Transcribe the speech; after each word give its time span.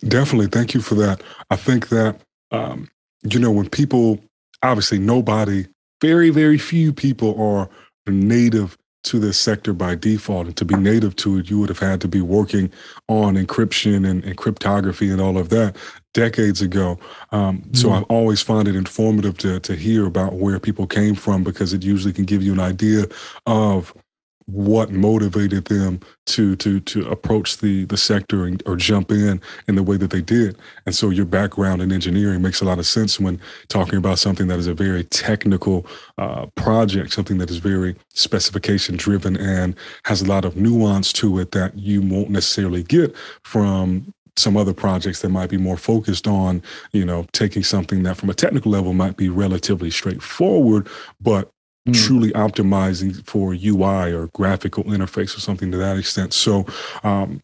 Definitely. 0.02 0.48
Thank 0.48 0.74
you 0.74 0.82
for 0.82 0.96
that. 0.96 1.22
I 1.50 1.56
think 1.56 1.90
that, 1.90 2.20
um, 2.52 2.90
you 3.24 3.40
know, 3.40 3.52
when 3.52 3.70
people, 3.70 4.20
obviously, 4.62 5.00
nobody, 5.00 5.68
very, 6.02 6.30
very 6.30 6.58
few 6.58 6.94
people 6.94 7.40
are 7.42 7.70
native 8.08 8.78
to 9.04 9.20
this 9.20 9.40
sector 9.40 9.74
by 9.74 9.96
default. 9.96 10.48
And 10.48 10.58
to 10.58 10.66
be 10.66 10.76
native 10.76 11.16
to 11.18 11.40
it, 11.40 11.50
you 11.50 11.60
would 11.60 11.70
have 11.70 11.80
had 11.80 12.02
to 12.02 12.08
be 12.08 12.22
working 12.22 12.72
on 13.08 13.36
encryption 13.36 14.08
and, 14.10 14.24
and 14.24 14.38
cryptography 14.38 15.10
and 15.10 15.22
all 15.22 15.38
of 15.38 15.50
that. 15.50 15.76
decades 16.18 16.62
ago. 16.62 16.98
Um, 17.32 17.60
mm-hmm. 17.60 17.74
So 17.76 17.92
I 17.92 18.02
always 18.04 18.42
find 18.42 18.68
it 18.68 18.76
informative 18.76 19.38
to 19.40 19.60
to 19.62 19.76
hear 19.76 20.06
about 20.08 20.34
where 20.34 20.60
people 20.60 20.88
came 20.88 21.16
from 21.16 21.44
because 21.44 21.74
it 21.74 21.84
usually 21.84 22.12
can 22.12 22.26
give 22.26 22.42
you 22.44 22.54
an 22.54 22.60
idea 22.60 23.06
of 23.46 23.94
what 24.48 24.92
motivated 24.92 25.66
them 25.66 26.00
to 26.26 26.56
to 26.56 26.80
to 26.80 27.08
approach 27.10 27.58
the 27.58 27.84
the 27.86 27.98
sector 27.98 28.46
and, 28.46 28.64
or 28.66 28.78
jump 28.78 29.12
in 29.12 29.42
in 29.68 29.76
the 29.76 29.84
way 29.84 29.98
that 29.98 30.10
they 30.10 30.22
did. 30.22 30.58
And 30.86 30.96
so 30.96 31.10
your 31.10 31.26
background 31.26 31.82
in 31.82 31.92
engineering 31.92 32.42
makes 32.42 32.62
a 32.62 32.66
lot 32.66 32.80
of 32.80 32.86
sense 32.86 33.20
when 33.20 33.40
talking 33.68 33.98
about 33.98 34.20
something 34.20 34.48
that 34.48 34.58
is 34.58 34.68
a 34.68 34.74
very 34.74 35.04
technical 35.04 35.86
uh, 36.18 36.46
project, 36.56 37.12
something 37.12 37.38
that 37.40 37.50
is 37.50 37.58
very 37.58 37.96
specification 38.14 38.96
driven 38.96 39.36
and 39.36 39.76
has 40.06 40.22
a 40.22 40.26
lot 40.26 40.46
of 40.46 40.56
nuance 40.56 41.12
to 41.14 41.40
it 41.40 41.52
that 41.52 41.78
you 41.78 42.02
won't 42.02 42.30
necessarily 42.30 42.84
get 42.84 43.14
from 43.44 44.14
some 44.38 44.56
other 44.56 44.74
projects 44.74 45.22
that 45.22 45.30
might 45.30 45.50
be 45.50 45.58
more 45.58 45.78
focused 45.78 46.28
on, 46.28 46.62
you 46.94 47.04
know, 47.04 47.26
taking 47.34 47.64
something 47.64 48.04
that 48.04 48.16
from 48.16 48.30
a 48.30 48.34
technical 48.34 48.72
level 48.72 48.94
might 48.94 49.18
be 49.18 49.30
relatively 49.30 49.90
straightforward, 49.90 50.88
but 51.20 51.50
mm. 51.88 52.06
truly 52.06 52.32
optimizing 52.32 53.26
for 53.26 53.54
UI 53.54 54.14
or 54.14 54.28
graphical 54.28 54.84
interface 54.86 55.36
or 55.36 55.40
something 55.40 55.72
to 55.72 55.78
that 55.78 55.98
extent. 55.98 56.34
So, 56.34 56.66
um, 57.04 57.42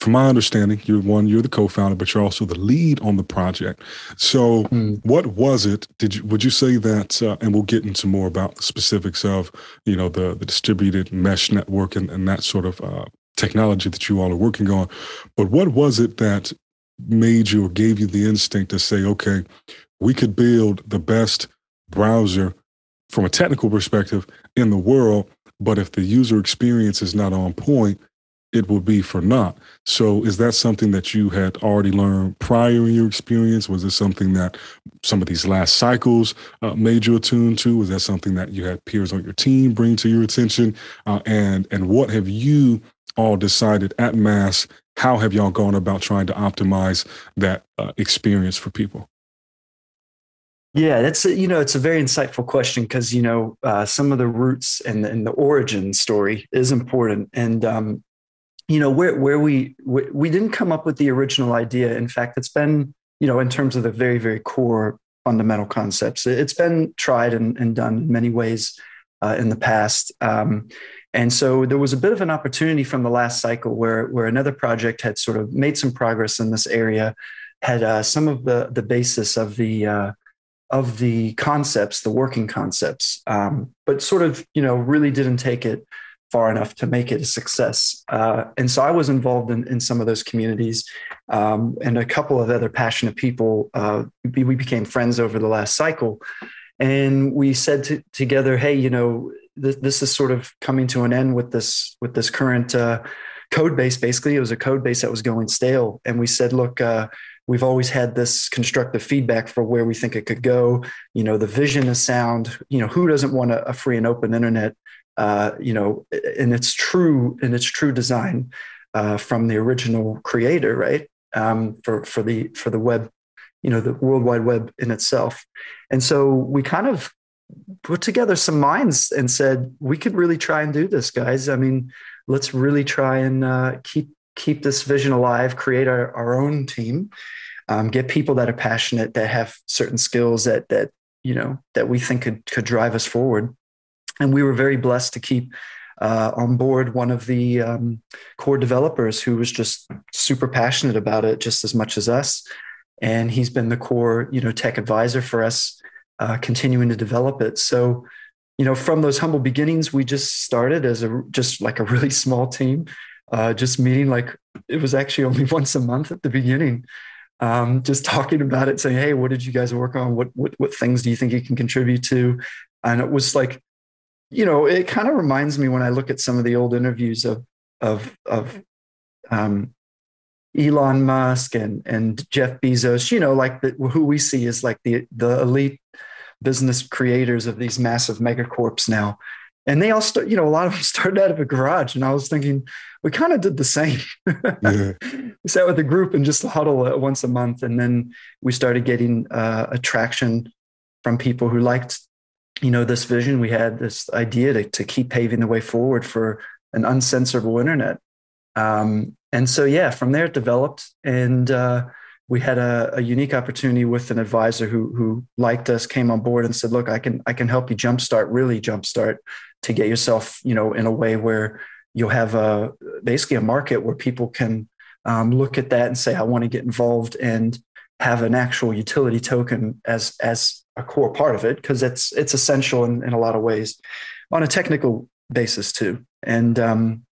from 0.00 0.12
my 0.12 0.28
understanding, 0.28 0.80
you're 0.84 1.02
one, 1.02 1.26
you're 1.28 1.42
the 1.42 1.48
co-founder, 1.48 1.94
but 1.94 2.14
you're 2.14 2.22
also 2.22 2.46
the 2.46 2.58
lead 2.58 3.00
on 3.00 3.18
the 3.18 3.22
project. 3.22 3.82
So, 4.16 4.64
mm. 4.64 5.04
what 5.04 5.26
was 5.26 5.66
it? 5.66 5.86
Did 5.98 6.14
you 6.16 6.24
would 6.24 6.42
you 6.42 6.50
say 6.50 6.76
that? 6.76 7.22
Uh, 7.22 7.36
and 7.40 7.52
we'll 7.52 7.64
get 7.64 7.84
into 7.84 8.06
more 8.06 8.26
about 8.26 8.56
the 8.56 8.62
specifics 8.62 9.24
of 9.24 9.52
you 9.84 9.96
know 9.96 10.08
the 10.08 10.34
the 10.34 10.46
distributed 10.46 11.12
mesh 11.12 11.52
network 11.52 11.96
and, 11.96 12.10
and 12.10 12.26
that 12.28 12.42
sort 12.42 12.64
of 12.64 12.80
uh, 12.80 13.04
technology 13.36 13.90
that 13.90 14.08
you 14.08 14.20
all 14.20 14.32
are 14.32 14.36
working 14.36 14.70
on. 14.70 14.88
But 15.36 15.50
what 15.50 15.68
was 15.68 15.98
it 15.98 16.16
that 16.16 16.52
made 17.08 17.50
you 17.50 17.66
or 17.66 17.68
gave 17.68 17.98
you 17.98 18.06
the 18.06 18.28
instinct 18.28 18.70
to 18.70 18.78
say, 18.78 19.04
okay, 19.04 19.44
we 20.00 20.14
could 20.14 20.34
build 20.36 20.82
the 20.86 20.98
best 20.98 21.46
browser 21.88 22.54
from 23.10 23.24
a 23.24 23.28
technical 23.28 23.70
perspective 23.70 24.26
in 24.56 24.70
the 24.70 24.78
world, 24.78 25.28
but 25.58 25.78
if 25.78 25.92
the 25.92 26.02
user 26.02 26.38
experience 26.38 27.02
is 27.02 27.14
not 27.14 27.32
on 27.32 27.52
point, 27.52 28.00
it 28.52 28.68
will 28.68 28.80
be 28.80 29.00
for 29.00 29.20
naught. 29.20 29.56
So, 29.86 30.24
is 30.24 30.36
that 30.38 30.52
something 30.52 30.90
that 30.90 31.14
you 31.14 31.30
had 31.30 31.56
already 31.58 31.92
learned 31.92 32.38
prior 32.40 32.70
in 32.70 32.94
your 32.94 33.06
experience? 33.06 33.68
Was 33.68 33.84
it 33.84 33.92
something 33.92 34.32
that 34.32 34.56
some 35.04 35.22
of 35.22 35.28
these 35.28 35.46
last 35.46 35.76
cycles 35.76 36.34
uh, 36.62 36.74
made 36.74 37.06
you 37.06 37.14
attuned 37.16 37.58
to? 37.60 37.76
Was 37.76 37.90
that 37.90 38.00
something 38.00 38.34
that 38.34 38.50
you 38.50 38.64
had 38.64 38.84
peers 38.86 39.12
on 39.12 39.22
your 39.22 39.34
team 39.34 39.72
bring 39.72 39.94
to 39.96 40.08
your 40.08 40.22
attention? 40.22 40.74
Uh, 41.06 41.20
and 41.26 41.68
and 41.70 41.88
what 41.88 42.10
have 42.10 42.28
you 42.28 42.80
all 43.16 43.36
decided 43.36 43.94
at 43.98 44.14
MASQ 44.14 44.68
how 44.96 45.16
have 45.16 45.32
y'all 45.32 45.50
gone 45.50 45.74
about 45.74 46.02
trying 46.02 46.26
to 46.26 46.34
optimize 46.34 47.06
that 47.36 47.64
uh, 47.78 47.92
experience 47.96 48.56
for 48.56 48.70
people 48.70 49.08
yeah 50.74 51.02
that's 51.02 51.24
a, 51.24 51.34
you 51.34 51.48
know 51.48 51.60
it's 51.60 51.74
a 51.74 51.78
very 51.78 52.02
insightful 52.02 52.46
question 52.46 52.84
because 52.84 53.14
you 53.14 53.22
know 53.22 53.56
uh, 53.62 53.84
some 53.84 54.12
of 54.12 54.18
the 54.18 54.26
roots 54.26 54.80
and, 54.82 55.04
and 55.04 55.26
the 55.26 55.32
origin 55.32 55.92
story 55.92 56.48
is 56.52 56.72
important. 56.72 57.28
And 57.32 57.64
um, 57.64 58.04
you 58.68 58.78
know 58.78 58.90
where 58.90 59.18
where 59.18 59.38
we 59.38 59.74
we 59.84 60.30
didn't 60.30 60.50
come 60.50 60.72
up 60.72 60.86
with 60.86 60.96
the 60.96 61.10
original 61.10 61.52
idea. 61.52 61.96
In 61.96 62.08
fact 62.08 62.38
it's 62.38 62.48
been 62.48 62.94
you 63.18 63.26
know 63.26 63.40
in 63.40 63.48
terms 63.48 63.76
of 63.76 63.82
the 63.82 63.90
very 63.90 64.18
very 64.18 64.40
core 64.40 64.98
fundamental 65.24 65.66
concepts 65.66 66.26
it's 66.26 66.54
been 66.54 66.94
tried 66.96 67.34
and, 67.34 67.58
and 67.58 67.76
done 67.76 67.98
in 67.98 68.12
many 68.12 68.30
ways 68.30 68.80
uh, 69.22 69.36
in 69.38 69.48
the 69.48 69.56
past. 69.56 70.12
Um, 70.20 70.68
and 71.12 71.32
so 71.32 71.66
there 71.66 71.78
was 71.78 71.92
a 71.92 71.96
bit 71.96 72.12
of 72.12 72.20
an 72.20 72.30
opportunity 72.30 72.84
from 72.84 73.02
the 73.02 73.10
last 73.10 73.40
cycle 73.40 73.74
where, 73.74 74.06
where 74.06 74.26
another 74.26 74.52
project 74.52 75.02
had 75.02 75.18
sort 75.18 75.36
of 75.36 75.52
made 75.52 75.76
some 75.76 75.92
progress 75.92 76.38
in 76.38 76.50
this 76.50 76.66
area, 76.66 77.14
had 77.62 77.82
uh, 77.82 78.02
some 78.02 78.28
of 78.28 78.44
the, 78.44 78.68
the 78.70 78.82
basis 78.82 79.36
of 79.36 79.56
the, 79.56 79.86
uh, 79.86 80.12
of 80.70 80.98
the 80.98 81.34
concepts, 81.34 82.02
the 82.02 82.10
working 82.10 82.46
concepts, 82.46 83.22
um, 83.26 83.74
but 83.86 84.00
sort 84.02 84.22
of, 84.22 84.46
you 84.54 84.62
know, 84.62 84.76
really 84.76 85.10
didn't 85.10 85.38
take 85.38 85.66
it 85.66 85.84
far 86.30 86.50
enough 86.50 86.76
to 86.76 86.86
make 86.86 87.10
it 87.10 87.20
a 87.20 87.24
success. 87.24 88.04
Uh, 88.08 88.44
and 88.56 88.70
so 88.70 88.82
I 88.82 88.92
was 88.92 89.08
involved 89.08 89.50
in, 89.50 89.66
in 89.66 89.80
some 89.80 90.00
of 90.00 90.06
those 90.06 90.22
communities 90.22 90.88
um, 91.28 91.76
and 91.82 91.98
a 91.98 92.04
couple 92.04 92.40
of 92.40 92.50
other 92.50 92.68
passionate 92.68 93.16
people. 93.16 93.68
Uh, 93.74 94.04
we, 94.36 94.54
became 94.54 94.84
friends 94.84 95.18
over 95.18 95.40
the 95.40 95.48
last 95.48 95.74
cycle. 95.74 96.20
And 96.78 97.32
we 97.32 97.52
said 97.52 97.84
to, 97.84 98.04
together, 98.12 98.56
hey, 98.56 98.74
you 98.74 98.90
know, 98.90 99.32
this, 99.56 99.76
this 99.76 100.02
is 100.02 100.14
sort 100.14 100.30
of 100.30 100.52
coming 100.60 100.86
to 100.88 101.02
an 101.02 101.12
end 101.12 101.34
with 101.34 101.50
this 101.50 101.96
with 102.00 102.14
this 102.14 102.30
current 102.30 102.74
uh, 102.74 103.02
code 103.50 103.76
base. 103.76 103.96
Basically, 103.96 104.36
it 104.36 104.40
was 104.40 104.52
a 104.52 104.56
code 104.56 104.82
base 104.82 105.02
that 105.02 105.10
was 105.10 105.20
going 105.20 105.48
stale, 105.48 106.00
and 106.04 106.18
we 106.18 106.26
said, 106.26 106.52
look. 106.52 106.80
We've 107.46 107.62
always 107.62 107.90
had 107.90 108.14
this 108.14 108.48
constructive 108.48 109.02
feedback 109.02 109.48
for 109.48 109.64
where 109.64 109.84
we 109.84 109.94
think 109.94 110.14
it 110.14 110.26
could 110.26 110.42
go. 110.42 110.84
You 111.14 111.24
know, 111.24 111.36
the 111.36 111.46
vision 111.46 111.88
is 111.88 112.02
sound. 112.02 112.58
You 112.68 112.80
know, 112.80 112.86
who 112.86 113.08
doesn't 113.08 113.32
want 113.32 113.50
a, 113.50 113.66
a 113.68 113.72
free 113.72 113.96
and 113.96 114.06
open 114.06 114.34
internet? 114.34 114.76
Uh, 115.16 115.52
you 115.60 115.74
know, 115.74 116.06
in 116.36 116.52
its 116.52 116.72
true 116.72 117.36
in 117.42 117.52
its 117.52 117.64
true 117.64 117.92
design 117.92 118.52
uh, 118.94 119.16
from 119.16 119.48
the 119.48 119.56
original 119.56 120.20
creator, 120.22 120.76
right? 120.76 121.08
Um, 121.34 121.76
for 121.84 122.04
for 122.04 122.22
the 122.22 122.48
for 122.54 122.70
the 122.70 122.78
web, 122.78 123.10
you 123.62 123.70
know, 123.70 123.80
the 123.80 123.94
World 123.94 124.22
Wide 124.22 124.44
Web 124.44 124.72
in 124.78 124.90
itself. 124.90 125.44
And 125.90 126.02
so 126.02 126.32
we 126.32 126.62
kind 126.62 126.86
of 126.86 127.12
put 127.82 128.00
together 128.00 128.36
some 128.36 128.60
minds 128.60 129.12
and 129.12 129.30
said 129.30 129.74
we 129.80 129.96
could 129.96 130.14
really 130.14 130.38
try 130.38 130.62
and 130.62 130.72
do 130.72 130.86
this 130.86 131.10
guys 131.10 131.48
i 131.48 131.56
mean 131.56 131.92
let's 132.28 132.54
really 132.54 132.84
try 132.84 133.18
and 133.18 133.44
uh, 133.44 133.76
keep 133.82 134.08
keep 134.44 134.62
this 134.62 134.82
vision 134.82 135.12
alive 135.12 135.56
create 135.56 135.88
our, 135.88 136.04
our 136.16 136.40
own 136.40 136.66
team 136.66 137.10
um, 137.70 137.88
get 137.88 138.08
people 138.08 138.34
that 138.34 138.48
are 138.48 138.52
passionate 138.52 139.14
that 139.14 139.28
have 139.28 139.56
certain 139.66 139.96
skills 139.96 140.44
that 140.44 140.68
that 140.68 140.90
you 141.22 141.34
know 141.34 141.58
that 141.74 141.88
we 141.88 141.98
think 141.98 142.22
could 142.22 142.44
could 142.46 142.64
drive 142.64 142.94
us 142.94 143.06
forward. 143.06 143.56
And 144.18 144.34
we 144.34 144.42
were 144.42 144.52
very 144.52 144.76
blessed 144.76 145.14
to 145.14 145.20
keep 145.20 145.54
uh, 146.00 146.32
on 146.36 146.56
board 146.56 146.94
one 146.94 147.10
of 147.10 147.26
the 147.26 147.62
um, 147.62 148.02
core 148.36 148.58
developers 148.58 149.22
who 149.22 149.36
was 149.36 149.50
just 149.50 149.90
super 150.12 150.48
passionate 150.48 150.96
about 150.96 151.24
it 151.24 151.40
just 151.40 151.64
as 151.64 151.74
much 151.74 151.96
as 151.96 152.08
us. 152.08 152.46
And 153.00 153.30
he's 153.30 153.50
been 153.50 153.68
the 153.68 153.76
core 153.76 154.28
you 154.32 154.40
know 154.40 154.52
tech 154.52 154.76
advisor 154.76 155.22
for 155.22 155.42
us 155.44 155.80
uh, 156.18 156.38
continuing 156.38 156.88
to 156.88 156.96
develop 156.96 157.40
it. 157.40 157.56
So, 157.56 158.04
you 158.58 158.64
know, 158.64 158.74
from 158.74 159.00
those 159.00 159.18
humble 159.18 159.38
beginnings, 159.38 159.92
we 159.92 160.04
just 160.04 160.42
started 160.42 160.84
as 160.84 161.04
a 161.04 161.22
just 161.30 161.60
like 161.60 161.78
a 161.78 161.84
really 161.84 162.10
small 162.10 162.48
team, 162.48 162.86
uh, 163.30 163.54
just 163.54 163.78
meeting 163.78 164.08
like 164.08 164.36
it 164.68 164.80
was 164.80 164.94
actually 164.94 165.24
only 165.24 165.44
once 165.50 165.74
a 165.74 165.80
month 165.80 166.12
at 166.12 166.22
the 166.22 166.30
beginning, 166.30 166.84
um, 167.40 167.82
just 167.82 168.04
talking 168.04 168.40
about 168.42 168.68
it, 168.68 168.80
saying, 168.80 168.96
"Hey, 168.96 169.14
what 169.14 169.30
did 169.30 169.44
you 169.44 169.52
guys 169.52 169.74
work 169.74 169.96
on? 169.96 170.14
What 170.14 170.28
what 170.34 170.54
what 170.58 170.74
things 170.74 171.02
do 171.02 171.10
you 171.10 171.16
think 171.16 171.32
you 171.32 171.40
can 171.40 171.56
contribute 171.56 172.02
to?" 172.04 172.38
And 172.84 173.00
it 173.00 173.10
was 173.10 173.34
like, 173.34 173.62
you 174.30 174.44
know, 174.44 174.66
it 174.66 174.88
kind 174.88 175.08
of 175.08 175.14
reminds 175.16 175.58
me 175.58 175.68
when 175.68 175.82
I 175.82 175.90
look 175.90 176.10
at 176.10 176.20
some 176.20 176.38
of 176.38 176.44
the 176.44 176.56
old 176.56 176.74
interviews 176.74 177.24
of 177.24 177.44
of 177.80 178.16
of 178.26 178.62
um, 179.30 179.74
Elon 180.56 181.04
Musk 181.04 181.54
and 181.54 181.82
and 181.86 182.28
Jeff 182.30 182.60
Bezos, 182.60 183.10
you 183.10 183.20
know, 183.20 183.32
like 183.32 183.60
the, 183.60 183.70
who 183.70 184.04
we 184.04 184.18
see 184.18 184.46
is 184.46 184.64
like 184.64 184.78
the 184.84 185.06
the 185.14 185.40
elite 185.40 185.80
business 186.42 186.82
creators 186.86 187.46
of 187.46 187.58
these 187.58 187.78
massive 187.78 188.18
megacorps 188.18 188.88
now. 188.88 189.18
And 189.70 189.80
they 189.80 189.92
all 189.92 190.00
start, 190.00 190.26
you 190.26 190.36
know, 190.36 190.48
a 190.48 190.50
lot 190.50 190.66
of 190.66 190.72
them 190.72 190.82
started 190.82 191.22
out 191.22 191.30
of 191.30 191.38
a 191.38 191.44
garage. 191.44 191.94
And 191.94 192.04
I 192.04 192.12
was 192.12 192.28
thinking, 192.28 192.66
we 193.04 193.12
kind 193.12 193.32
of 193.32 193.40
did 193.40 193.56
the 193.56 193.64
same. 193.64 194.00
Yeah. 194.26 194.92
we 195.02 195.34
sat 195.46 195.64
with 195.64 195.78
a 195.78 195.84
group 195.84 196.12
and 196.12 196.24
just 196.24 196.42
huddle 196.42 196.98
once 196.98 197.22
a 197.22 197.28
month. 197.28 197.62
And 197.62 197.78
then 197.78 198.12
we 198.42 198.50
started 198.50 198.84
getting 198.84 199.28
uh, 199.30 199.68
attraction 199.70 200.52
from 201.04 201.18
people 201.18 201.48
who 201.48 201.60
liked, 201.60 202.00
you 202.60 202.72
know, 202.72 202.84
this 202.84 203.04
vision. 203.04 203.38
We 203.38 203.50
had 203.50 203.78
this 203.78 204.10
idea 204.10 204.52
to, 204.54 204.64
to 204.64 204.84
keep 204.84 205.08
paving 205.08 205.38
the 205.38 205.46
way 205.46 205.60
forward 205.60 206.04
for 206.04 206.42
an 206.72 206.82
uncensorable 206.82 207.60
internet. 207.60 207.98
Um, 208.56 209.16
and 209.32 209.48
so, 209.48 209.64
yeah, 209.64 209.90
from 209.90 210.10
there 210.10 210.24
it 210.24 210.34
developed. 210.34 210.90
And, 211.04 211.48
uh, 211.48 211.86
we 212.26 212.38
had 212.38 212.58
a, 212.58 212.92
a, 212.94 213.00
unique 213.00 213.34
opportunity 213.34 213.84
with 213.84 214.12
an 214.12 214.20
advisor 214.20 214.68
who 214.68 214.94
who 214.94 215.24
liked 215.36 215.68
us, 215.68 215.84
came 215.84 216.12
on 216.12 216.20
board 216.20 216.44
and 216.44 216.54
said, 216.54 216.70
"Look, 216.70 216.88
I 216.88 217.00
can 217.00 217.20
I 217.26 217.32
can 217.32 217.48
help 217.48 217.70
you 217.70 217.76
jumpstart, 217.76 218.28
really 218.30 218.60
jumpstart, 218.60 219.16
to 219.62 219.72
get 219.72 219.88
yourself, 219.88 220.40
you 220.44 220.54
know, 220.54 220.72
in 220.72 220.86
a 220.86 220.90
way 220.90 221.16
where 221.16 221.60
you'll 221.94 222.08
have 222.10 222.34
a 222.34 222.72
basically 223.02 223.36
a 223.36 223.40
market 223.40 223.78
where 223.78 223.94
people 223.94 224.28
can 224.28 224.68
um, 225.04 225.32
look 225.32 225.58
at 225.58 225.70
that 225.70 225.86
and 225.86 225.98
say, 225.98 226.14
I 226.14 226.22
want 226.22 226.42
to 226.42 226.48
get 226.48 226.64
involved 226.64 227.16
and 227.16 227.58
have 227.98 228.22
an 228.22 228.34
actual 228.34 228.72
utility 228.72 229.20
token 229.20 229.80
as 229.84 230.16
as 230.20 230.62
a 230.76 230.82
core 230.82 231.12
part 231.12 231.34
of 231.34 231.44
it 231.44 231.56
because 231.56 231.82
it's 231.82 232.12
it's 232.12 232.34
essential 232.34 232.84
in, 232.84 233.02
in 233.02 233.12
a 233.12 233.18
lot 233.18 233.36
of 233.36 233.42
ways, 233.42 233.78
on 234.30 234.42
a 234.42 234.46
technical 234.46 235.08
basis 235.32 235.72
too, 235.72 236.04
and 236.22 236.58
um, 236.58 237.04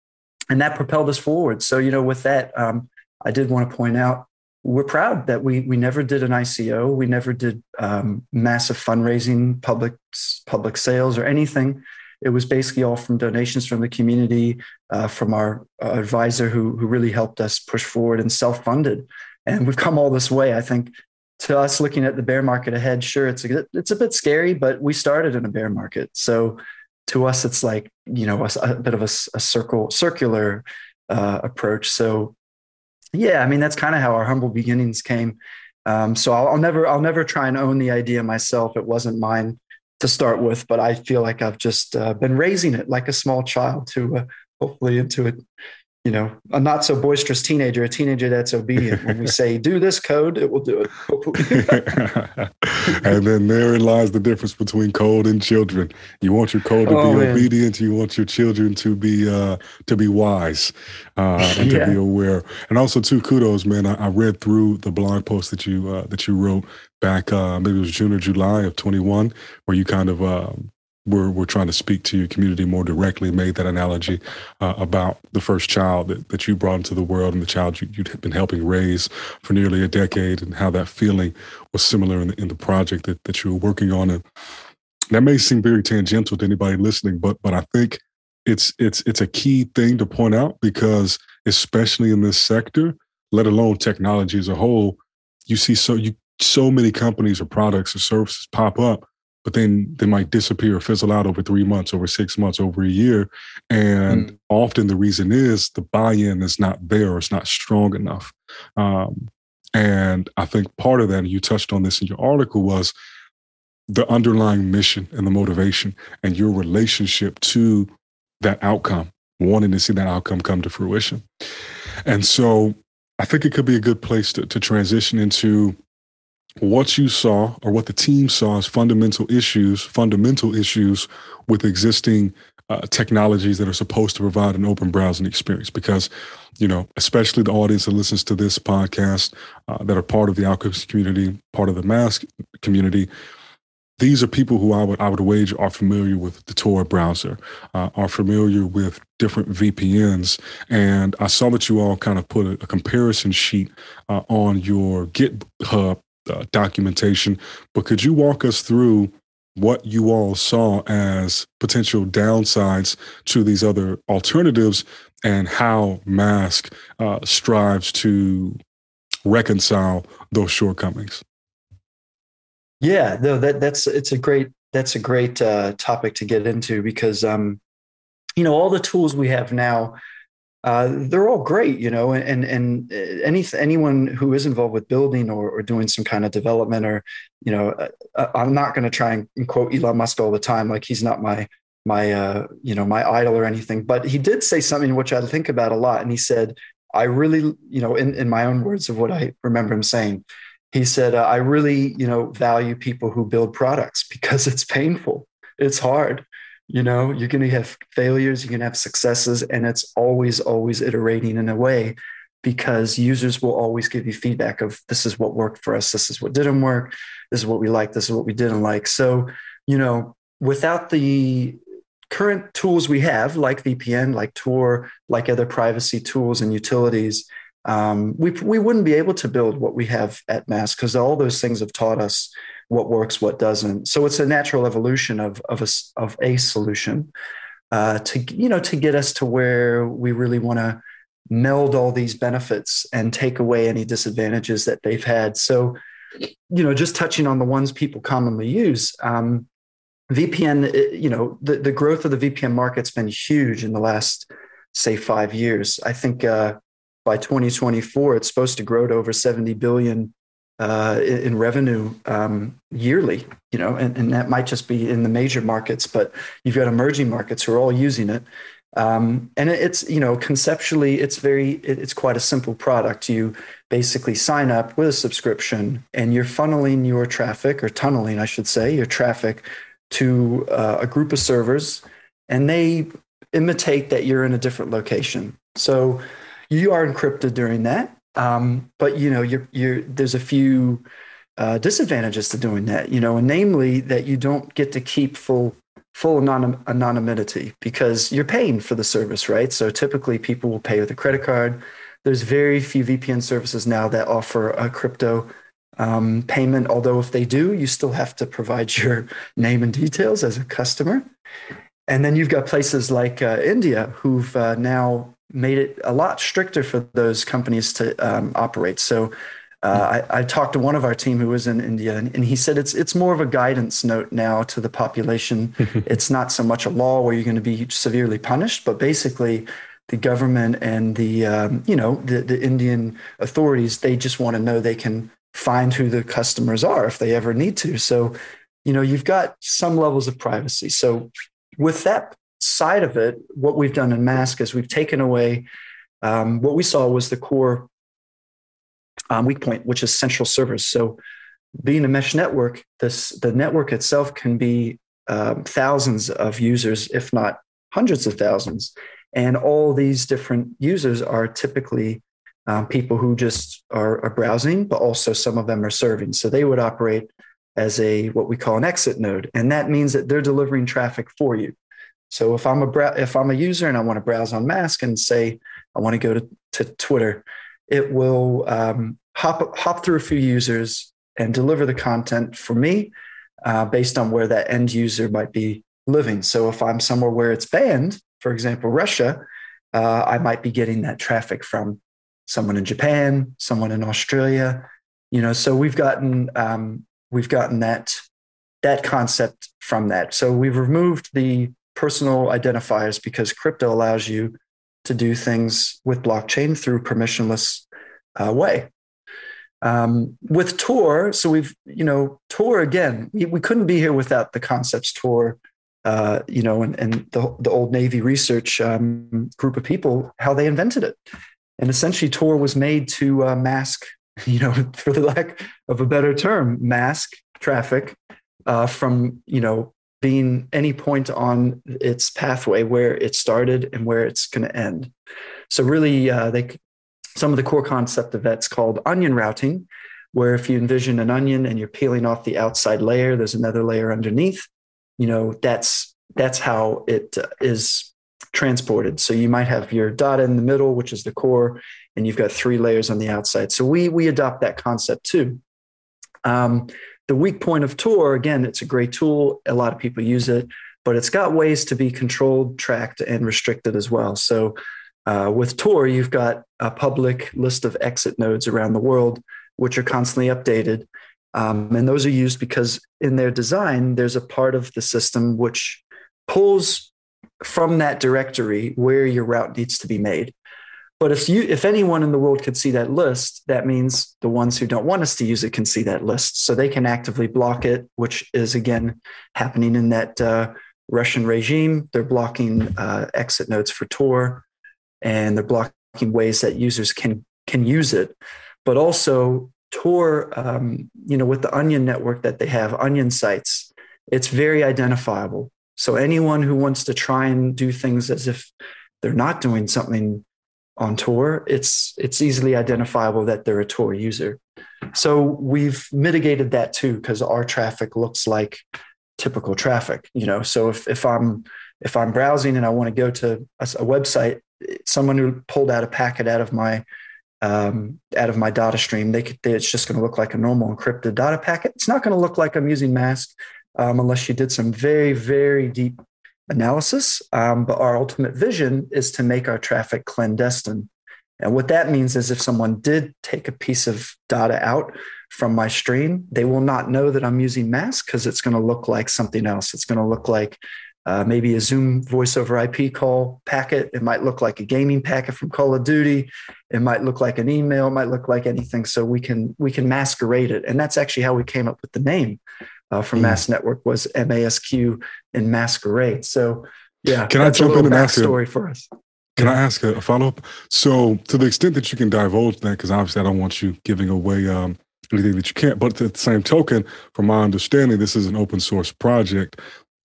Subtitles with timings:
[0.48, 1.62] and that propelled us forward.
[1.62, 2.88] So you know, with that, um,
[3.24, 4.26] I did want to point out
[4.62, 9.62] we're proud that we we never did an ICO, we never did um, massive fundraising,
[9.62, 9.94] public
[10.46, 11.82] public sales, or anything.
[12.20, 14.60] It was basically all from donations from the community,
[14.90, 19.06] uh, from our uh, advisor who who really helped us push forward and self funded.
[19.46, 20.54] and we've come all this way.
[20.54, 20.92] I think
[21.40, 24.54] to us looking at the bear market ahead, sure, it's a it's a bit scary,
[24.54, 26.58] but we started in a bear market, so
[27.08, 30.64] to us, it's like you know a, a bit of a, a circle circular
[31.08, 31.88] uh, approach.
[31.88, 32.34] So
[33.12, 35.38] yeah, I mean that's kind of how our humble beginnings came.
[35.86, 38.76] Um, so I'll, I'll never I'll never try and own the idea myself.
[38.76, 39.58] It wasn't mine
[40.00, 43.12] to start with, but I feel like I've just uh, been raising it like a
[43.12, 44.24] small child to uh,
[44.60, 45.40] hopefully into it
[46.08, 49.04] you know, a not so boisterous teenager, a teenager that's obedient.
[49.04, 50.90] When we say, do this code, it will do it.
[53.04, 55.92] and then therein lies the difference between code and children.
[56.22, 57.32] You want your code to oh, be man.
[57.32, 57.78] obedient.
[57.78, 60.72] You want your children to be uh, to be wise
[61.18, 61.84] uh, and yeah.
[61.84, 62.42] to be aware.
[62.70, 63.84] And also, too, kudos, man.
[63.84, 66.64] I, I read through the blog post that you uh, that you wrote
[67.00, 69.32] back, uh, maybe it was June or July of 21,
[69.64, 70.70] where you kind of um,
[71.08, 74.20] we're, we're trying to speak to your community more directly, made that analogy
[74.60, 77.80] uh, about the first child that, that you brought into the world and the child
[77.80, 79.08] you, you'd been helping raise
[79.42, 81.34] for nearly a decade and how that feeling
[81.72, 84.10] was similar in the, in the project that, that you were working on.
[84.10, 84.22] And
[85.10, 87.98] that may seem very tangential to anybody listening, but but I think
[88.44, 92.94] it's it's it's a key thing to point out because especially in this sector,
[93.32, 94.98] let alone technology as a whole,
[95.46, 99.08] you see so you so many companies or products or services pop up
[99.48, 102.82] but then they might disappear or fizzle out over three months, over six months, over
[102.82, 103.30] a year.
[103.70, 104.38] And mm.
[104.50, 108.30] often the reason is the buy in is not there, or it's not strong enough.
[108.76, 109.28] Um,
[109.72, 112.92] and I think part of that, and you touched on this in your article, was
[113.86, 117.88] the underlying mission and the motivation and your relationship to
[118.42, 121.22] that outcome, wanting to see that outcome come to fruition.
[122.04, 122.74] And so
[123.18, 125.74] I think it could be a good place to, to transition into
[126.60, 131.08] what you saw or what the team saw as fundamental issues, fundamental issues
[131.46, 132.34] with existing
[132.70, 135.70] uh, technologies that are supposed to provide an open browsing experience.
[135.70, 136.10] Because,
[136.58, 139.34] you know, especially the audience that listens to this podcast
[139.68, 142.28] uh, that are part of the Outcomes community, part of the MASQ
[142.60, 143.08] community,
[143.98, 147.36] these are people who I would I would wager are familiar with the Tor browser,
[147.74, 152.46] uh, are familiar with different VPNs, and I saw that you all kind of put
[152.46, 153.72] a, a comparison sheet
[154.08, 155.98] uh, on your GitHub
[156.30, 157.38] uh, documentation.
[157.74, 159.12] But could you walk us through
[159.54, 164.84] what you all saw as potential downsides to these other alternatives
[165.24, 168.56] and how Mask uh, strives to
[169.24, 171.22] reconcile those shortcomings?
[172.80, 176.82] Yeah, no, that that's it's a great that's a great uh, topic to get into
[176.82, 177.60] because um,
[178.36, 179.94] you know all the tools we have now
[180.68, 184.86] uh, they're all great, you know, and and uh, any anyone who is involved with
[184.86, 187.02] building or, or doing some kind of development or,
[187.42, 190.38] you know, uh, uh I'm not going to try and quote Elon Musk all the
[190.38, 191.48] time, like he's not my
[191.86, 195.22] my uh, you know my idol or anything, but he did say something which I
[195.22, 196.54] think about a lot, and he said,
[196.92, 200.22] I really, you know, in in my own words of what I remember him saying,
[200.72, 205.26] he said, I really, you know, value people who build products because it's painful,
[205.58, 206.26] it's hard
[206.68, 210.38] you know you're going to have failures you're going to have successes and it's always
[210.38, 211.96] always iterating in a way
[212.42, 216.10] because users will always give you feedback of this is what worked for us this
[216.10, 216.94] is what didn't work
[217.30, 218.86] this is what we like this is what we didn't like.
[218.86, 219.28] So
[219.66, 221.56] you know without the
[222.10, 227.28] current tools we have like vpn like tor like other privacy tools and utilities
[227.68, 231.16] um, we, we wouldn't be able to build what we have at MASQ because all
[231.16, 232.34] those things have taught us
[232.68, 233.86] what works, what doesn't.
[233.88, 237.12] So it's a natural evolution of of a, of a solution
[237.70, 240.82] uh, to you know to get us to where we really want to
[241.30, 245.36] meld all these benefits and take away any disadvantages that they've had.
[245.36, 245.76] So
[246.18, 248.96] you know, just touching on the ones people commonly use.
[249.02, 249.46] Um,
[250.10, 253.80] VPN, uh, you know, the, the growth of the VPN market's been huge in the
[253.80, 254.30] last,
[254.72, 255.78] say, five years.
[255.84, 256.54] I think uh,
[257.08, 260.12] by 2024, it's supposed to grow to over 70 billion
[260.58, 265.08] uh, in, revenue um, yearly, you know, and, and that might just be in the
[265.08, 266.12] major markets, but
[266.44, 268.22] you've got emerging markets who are all using it.
[268.76, 273.08] Um, and it's, you know, conceptually, it's very, it's quite a simple product.
[273.08, 273.34] You
[273.70, 278.46] basically sign up with a subscription and you're funneling your traffic or tunneling, I should
[278.46, 279.44] say, your traffic
[279.92, 281.80] to uh, a group of servers
[282.28, 282.88] and they
[283.32, 285.38] imitate that you're in a different location.
[285.54, 286.02] So
[286.50, 290.82] you are encrypted during that um, but you know, you're, you're, there's a few
[291.38, 292.90] uh, disadvantages to doing that.
[292.90, 295.56] You know, and namely that you don't get to keep full
[295.94, 299.52] full anonym, anonymity because you're paying for the service, right?
[299.52, 301.62] So typically, people will pay with a credit card.
[302.04, 305.28] There's very few VPN services now that offer a crypto
[305.78, 306.68] um, payment.
[306.68, 309.06] Although if they do, you still have to provide your
[309.36, 311.04] name and details as a customer.
[311.86, 316.20] And then you've got places like uh, India who've uh, now made it a lot
[316.20, 318.78] stricter for those companies to um, operate.
[318.78, 319.12] So
[319.62, 322.24] uh, I, I, talked to one of our team who was in India, and, and,
[322.24, 325.52] he said it's it's more of a guidance note now to the population.
[325.84, 329.46] it's not so much a law where you're going to be severely punished, but basically
[329.88, 334.42] the government and the um, you know the, the Indian authorities they just want to
[334.42, 337.78] know they can find who the customers are if they ever need to.
[337.78, 338.14] So
[338.64, 340.68] you know you've got some levels of privacy.
[340.68, 341.10] So
[341.58, 345.46] with that side of it, what we've done in MASQ is we've taken away
[346.02, 347.68] um, what we saw was the core
[349.10, 350.66] um, weak point, which is central servers.
[350.66, 350.98] So
[351.62, 357.12] being a mesh network, this the network itself can be um, thousands of users, if
[357.12, 357.38] not
[357.72, 358.74] hundreds of thousands.
[359.14, 362.02] And all these different users are typically
[362.46, 366.12] um, people who just are, are, browsing, but also some of them are serving.
[366.12, 367.10] So they would operate
[367.56, 371.08] as a what we call an exit node, and that means that they're delivering traffic
[371.16, 371.54] for you.
[372.10, 374.82] So if I'm a if I'm a user and I want to browse on MASQ
[374.82, 375.38] and say
[375.74, 377.24] I want to go to, to Twitter,
[377.68, 382.92] it will um, hop hop through a few users and deliver the content for me
[383.44, 386.22] uh, based on where that end user might be living.
[386.22, 389.26] So if I'm somewhere where it's banned, for example, Russia,
[389.74, 391.80] uh, I might be getting that traffic from
[392.26, 394.68] someone in Japan, someone in Australia.
[395.10, 397.94] You know, so we've gotten um, we've gotten that
[398.62, 400.14] that concept from that.
[400.14, 404.34] So we've removed the personal identifiers because crypto allows you
[404.84, 407.66] to do things with blockchain through permissionless
[408.16, 408.68] uh, way.
[409.62, 414.32] Um, with Tor, so we've, you know, Tor again, we, we couldn't be here without
[414.32, 415.38] the concepts Tor,
[415.84, 420.34] uh, you know, and, and the, the old Navy research um, group of people, how
[420.34, 420.96] they invented it.
[421.60, 423.86] And essentially, Tor was made to uh, mask,
[424.26, 427.94] you know, for the lack of a better term, mask traffic
[428.46, 434.06] uh, from, you know, being any point on its pathway where it started and where
[434.06, 434.92] it's going to end.
[435.50, 436.58] So really, uh, they
[437.16, 439.66] some of the core concept of that's called onion routing,
[440.12, 443.64] where if you envision an onion and you're peeling off the outside layer, there's another
[443.64, 444.46] layer underneath.
[444.98, 447.92] You know that's that's how it uh, is
[448.32, 449.00] transported.
[449.00, 451.60] So you might have your data in the middle, which is the core,
[451.96, 453.52] and you've got three layers on the outside.
[453.52, 455.40] So we we adopt that concept too.
[456.24, 456.68] Um,
[457.08, 459.40] the weak point of Tor, again, it's a great tool.
[459.46, 460.46] A lot of people use it,
[460.84, 464.14] but it's got ways to be controlled, tracked, and restricted as well.
[464.14, 464.54] So
[465.06, 469.22] uh, with Tor, you've got a public list of exit nodes around the world,
[469.56, 470.86] which are constantly updated.
[471.32, 475.38] Um, and those are used because in their design, there's a part of the system
[475.38, 475.82] which
[476.26, 476.92] pulls
[477.42, 480.34] from that directory where your route needs to be made.
[481.00, 484.28] But if you, if anyone in the world could see that list, that means the
[484.28, 486.86] ones who don't want us to use it can see that list, so they can
[486.86, 489.00] actively block it, which is again
[489.36, 490.52] happening in that uh,
[490.90, 491.88] Russian regime.
[491.92, 494.44] They're blocking uh, exit nodes for Tor,
[495.00, 498.16] and they're blocking ways that users can can use it.
[498.64, 503.72] But also Tor, um, you know, with the Onion network that they have, Onion sites,
[504.10, 505.52] it's very identifiable.
[505.76, 508.50] So anyone who wants to try and do things as if
[509.00, 510.24] they're not doing something
[510.78, 514.38] on Tor, it's it's easily identifiable that they're a Tor user.
[514.94, 518.60] So we've mitigated that too because our traffic looks like
[519.18, 520.08] typical traffic.
[520.14, 521.44] You know, so if if I'm
[521.80, 524.40] if I'm browsing and I want to go to a, a website,
[524.86, 526.84] someone who pulled out a packet out of my
[527.42, 530.34] um, out of my data stream, they could, they, it's just going to look like
[530.34, 531.72] a normal encrypted data packet.
[531.76, 533.28] It's not going to look like I'm using MASQ
[533.78, 536.00] um, unless you did some very very deep
[536.48, 537.22] analysis.
[537.32, 540.88] Um, but our ultimate vision is to make our traffic clandestine.
[541.40, 544.96] And what that means is if someone did take a piece of data out
[545.30, 548.62] from my stream, they will not know that I'm using MASQ because it's going to
[548.62, 549.72] look like something else.
[549.72, 550.58] It's going to look like
[551.06, 553.88] uh, maybe a Zoom voice over IP call packet.
[553.94, 556.30] It might look like a gaming packet from Call of Duty.
[556.70, 557.86] It might look like an email.
[557.86, 558.84] It might look like anything.
[558.84, 561.92] So we can we can masquerade it, and that's actually how we came up with
[561.92, 562.40] the name
[562.90, 563.22] uh, for mm.
[563.22, 565.02] MASQ Network was MASQ
[565.34, 566.24] in masquerade.
[566.24, 566.64] So
[567.04, 568.88] yeah, can I jump in and ask story for us?
[569.36, 570.40] Can I ask a, follow up?
[570.68, 573.76] So, to the extent that you can divulge that, because obviously I don't want you
[573.84, 574.76] giving away um,
[575.12, 575.78] anything that you can't.
[575.78, 579.60] But at the same token, from my understanding, this is an open source project.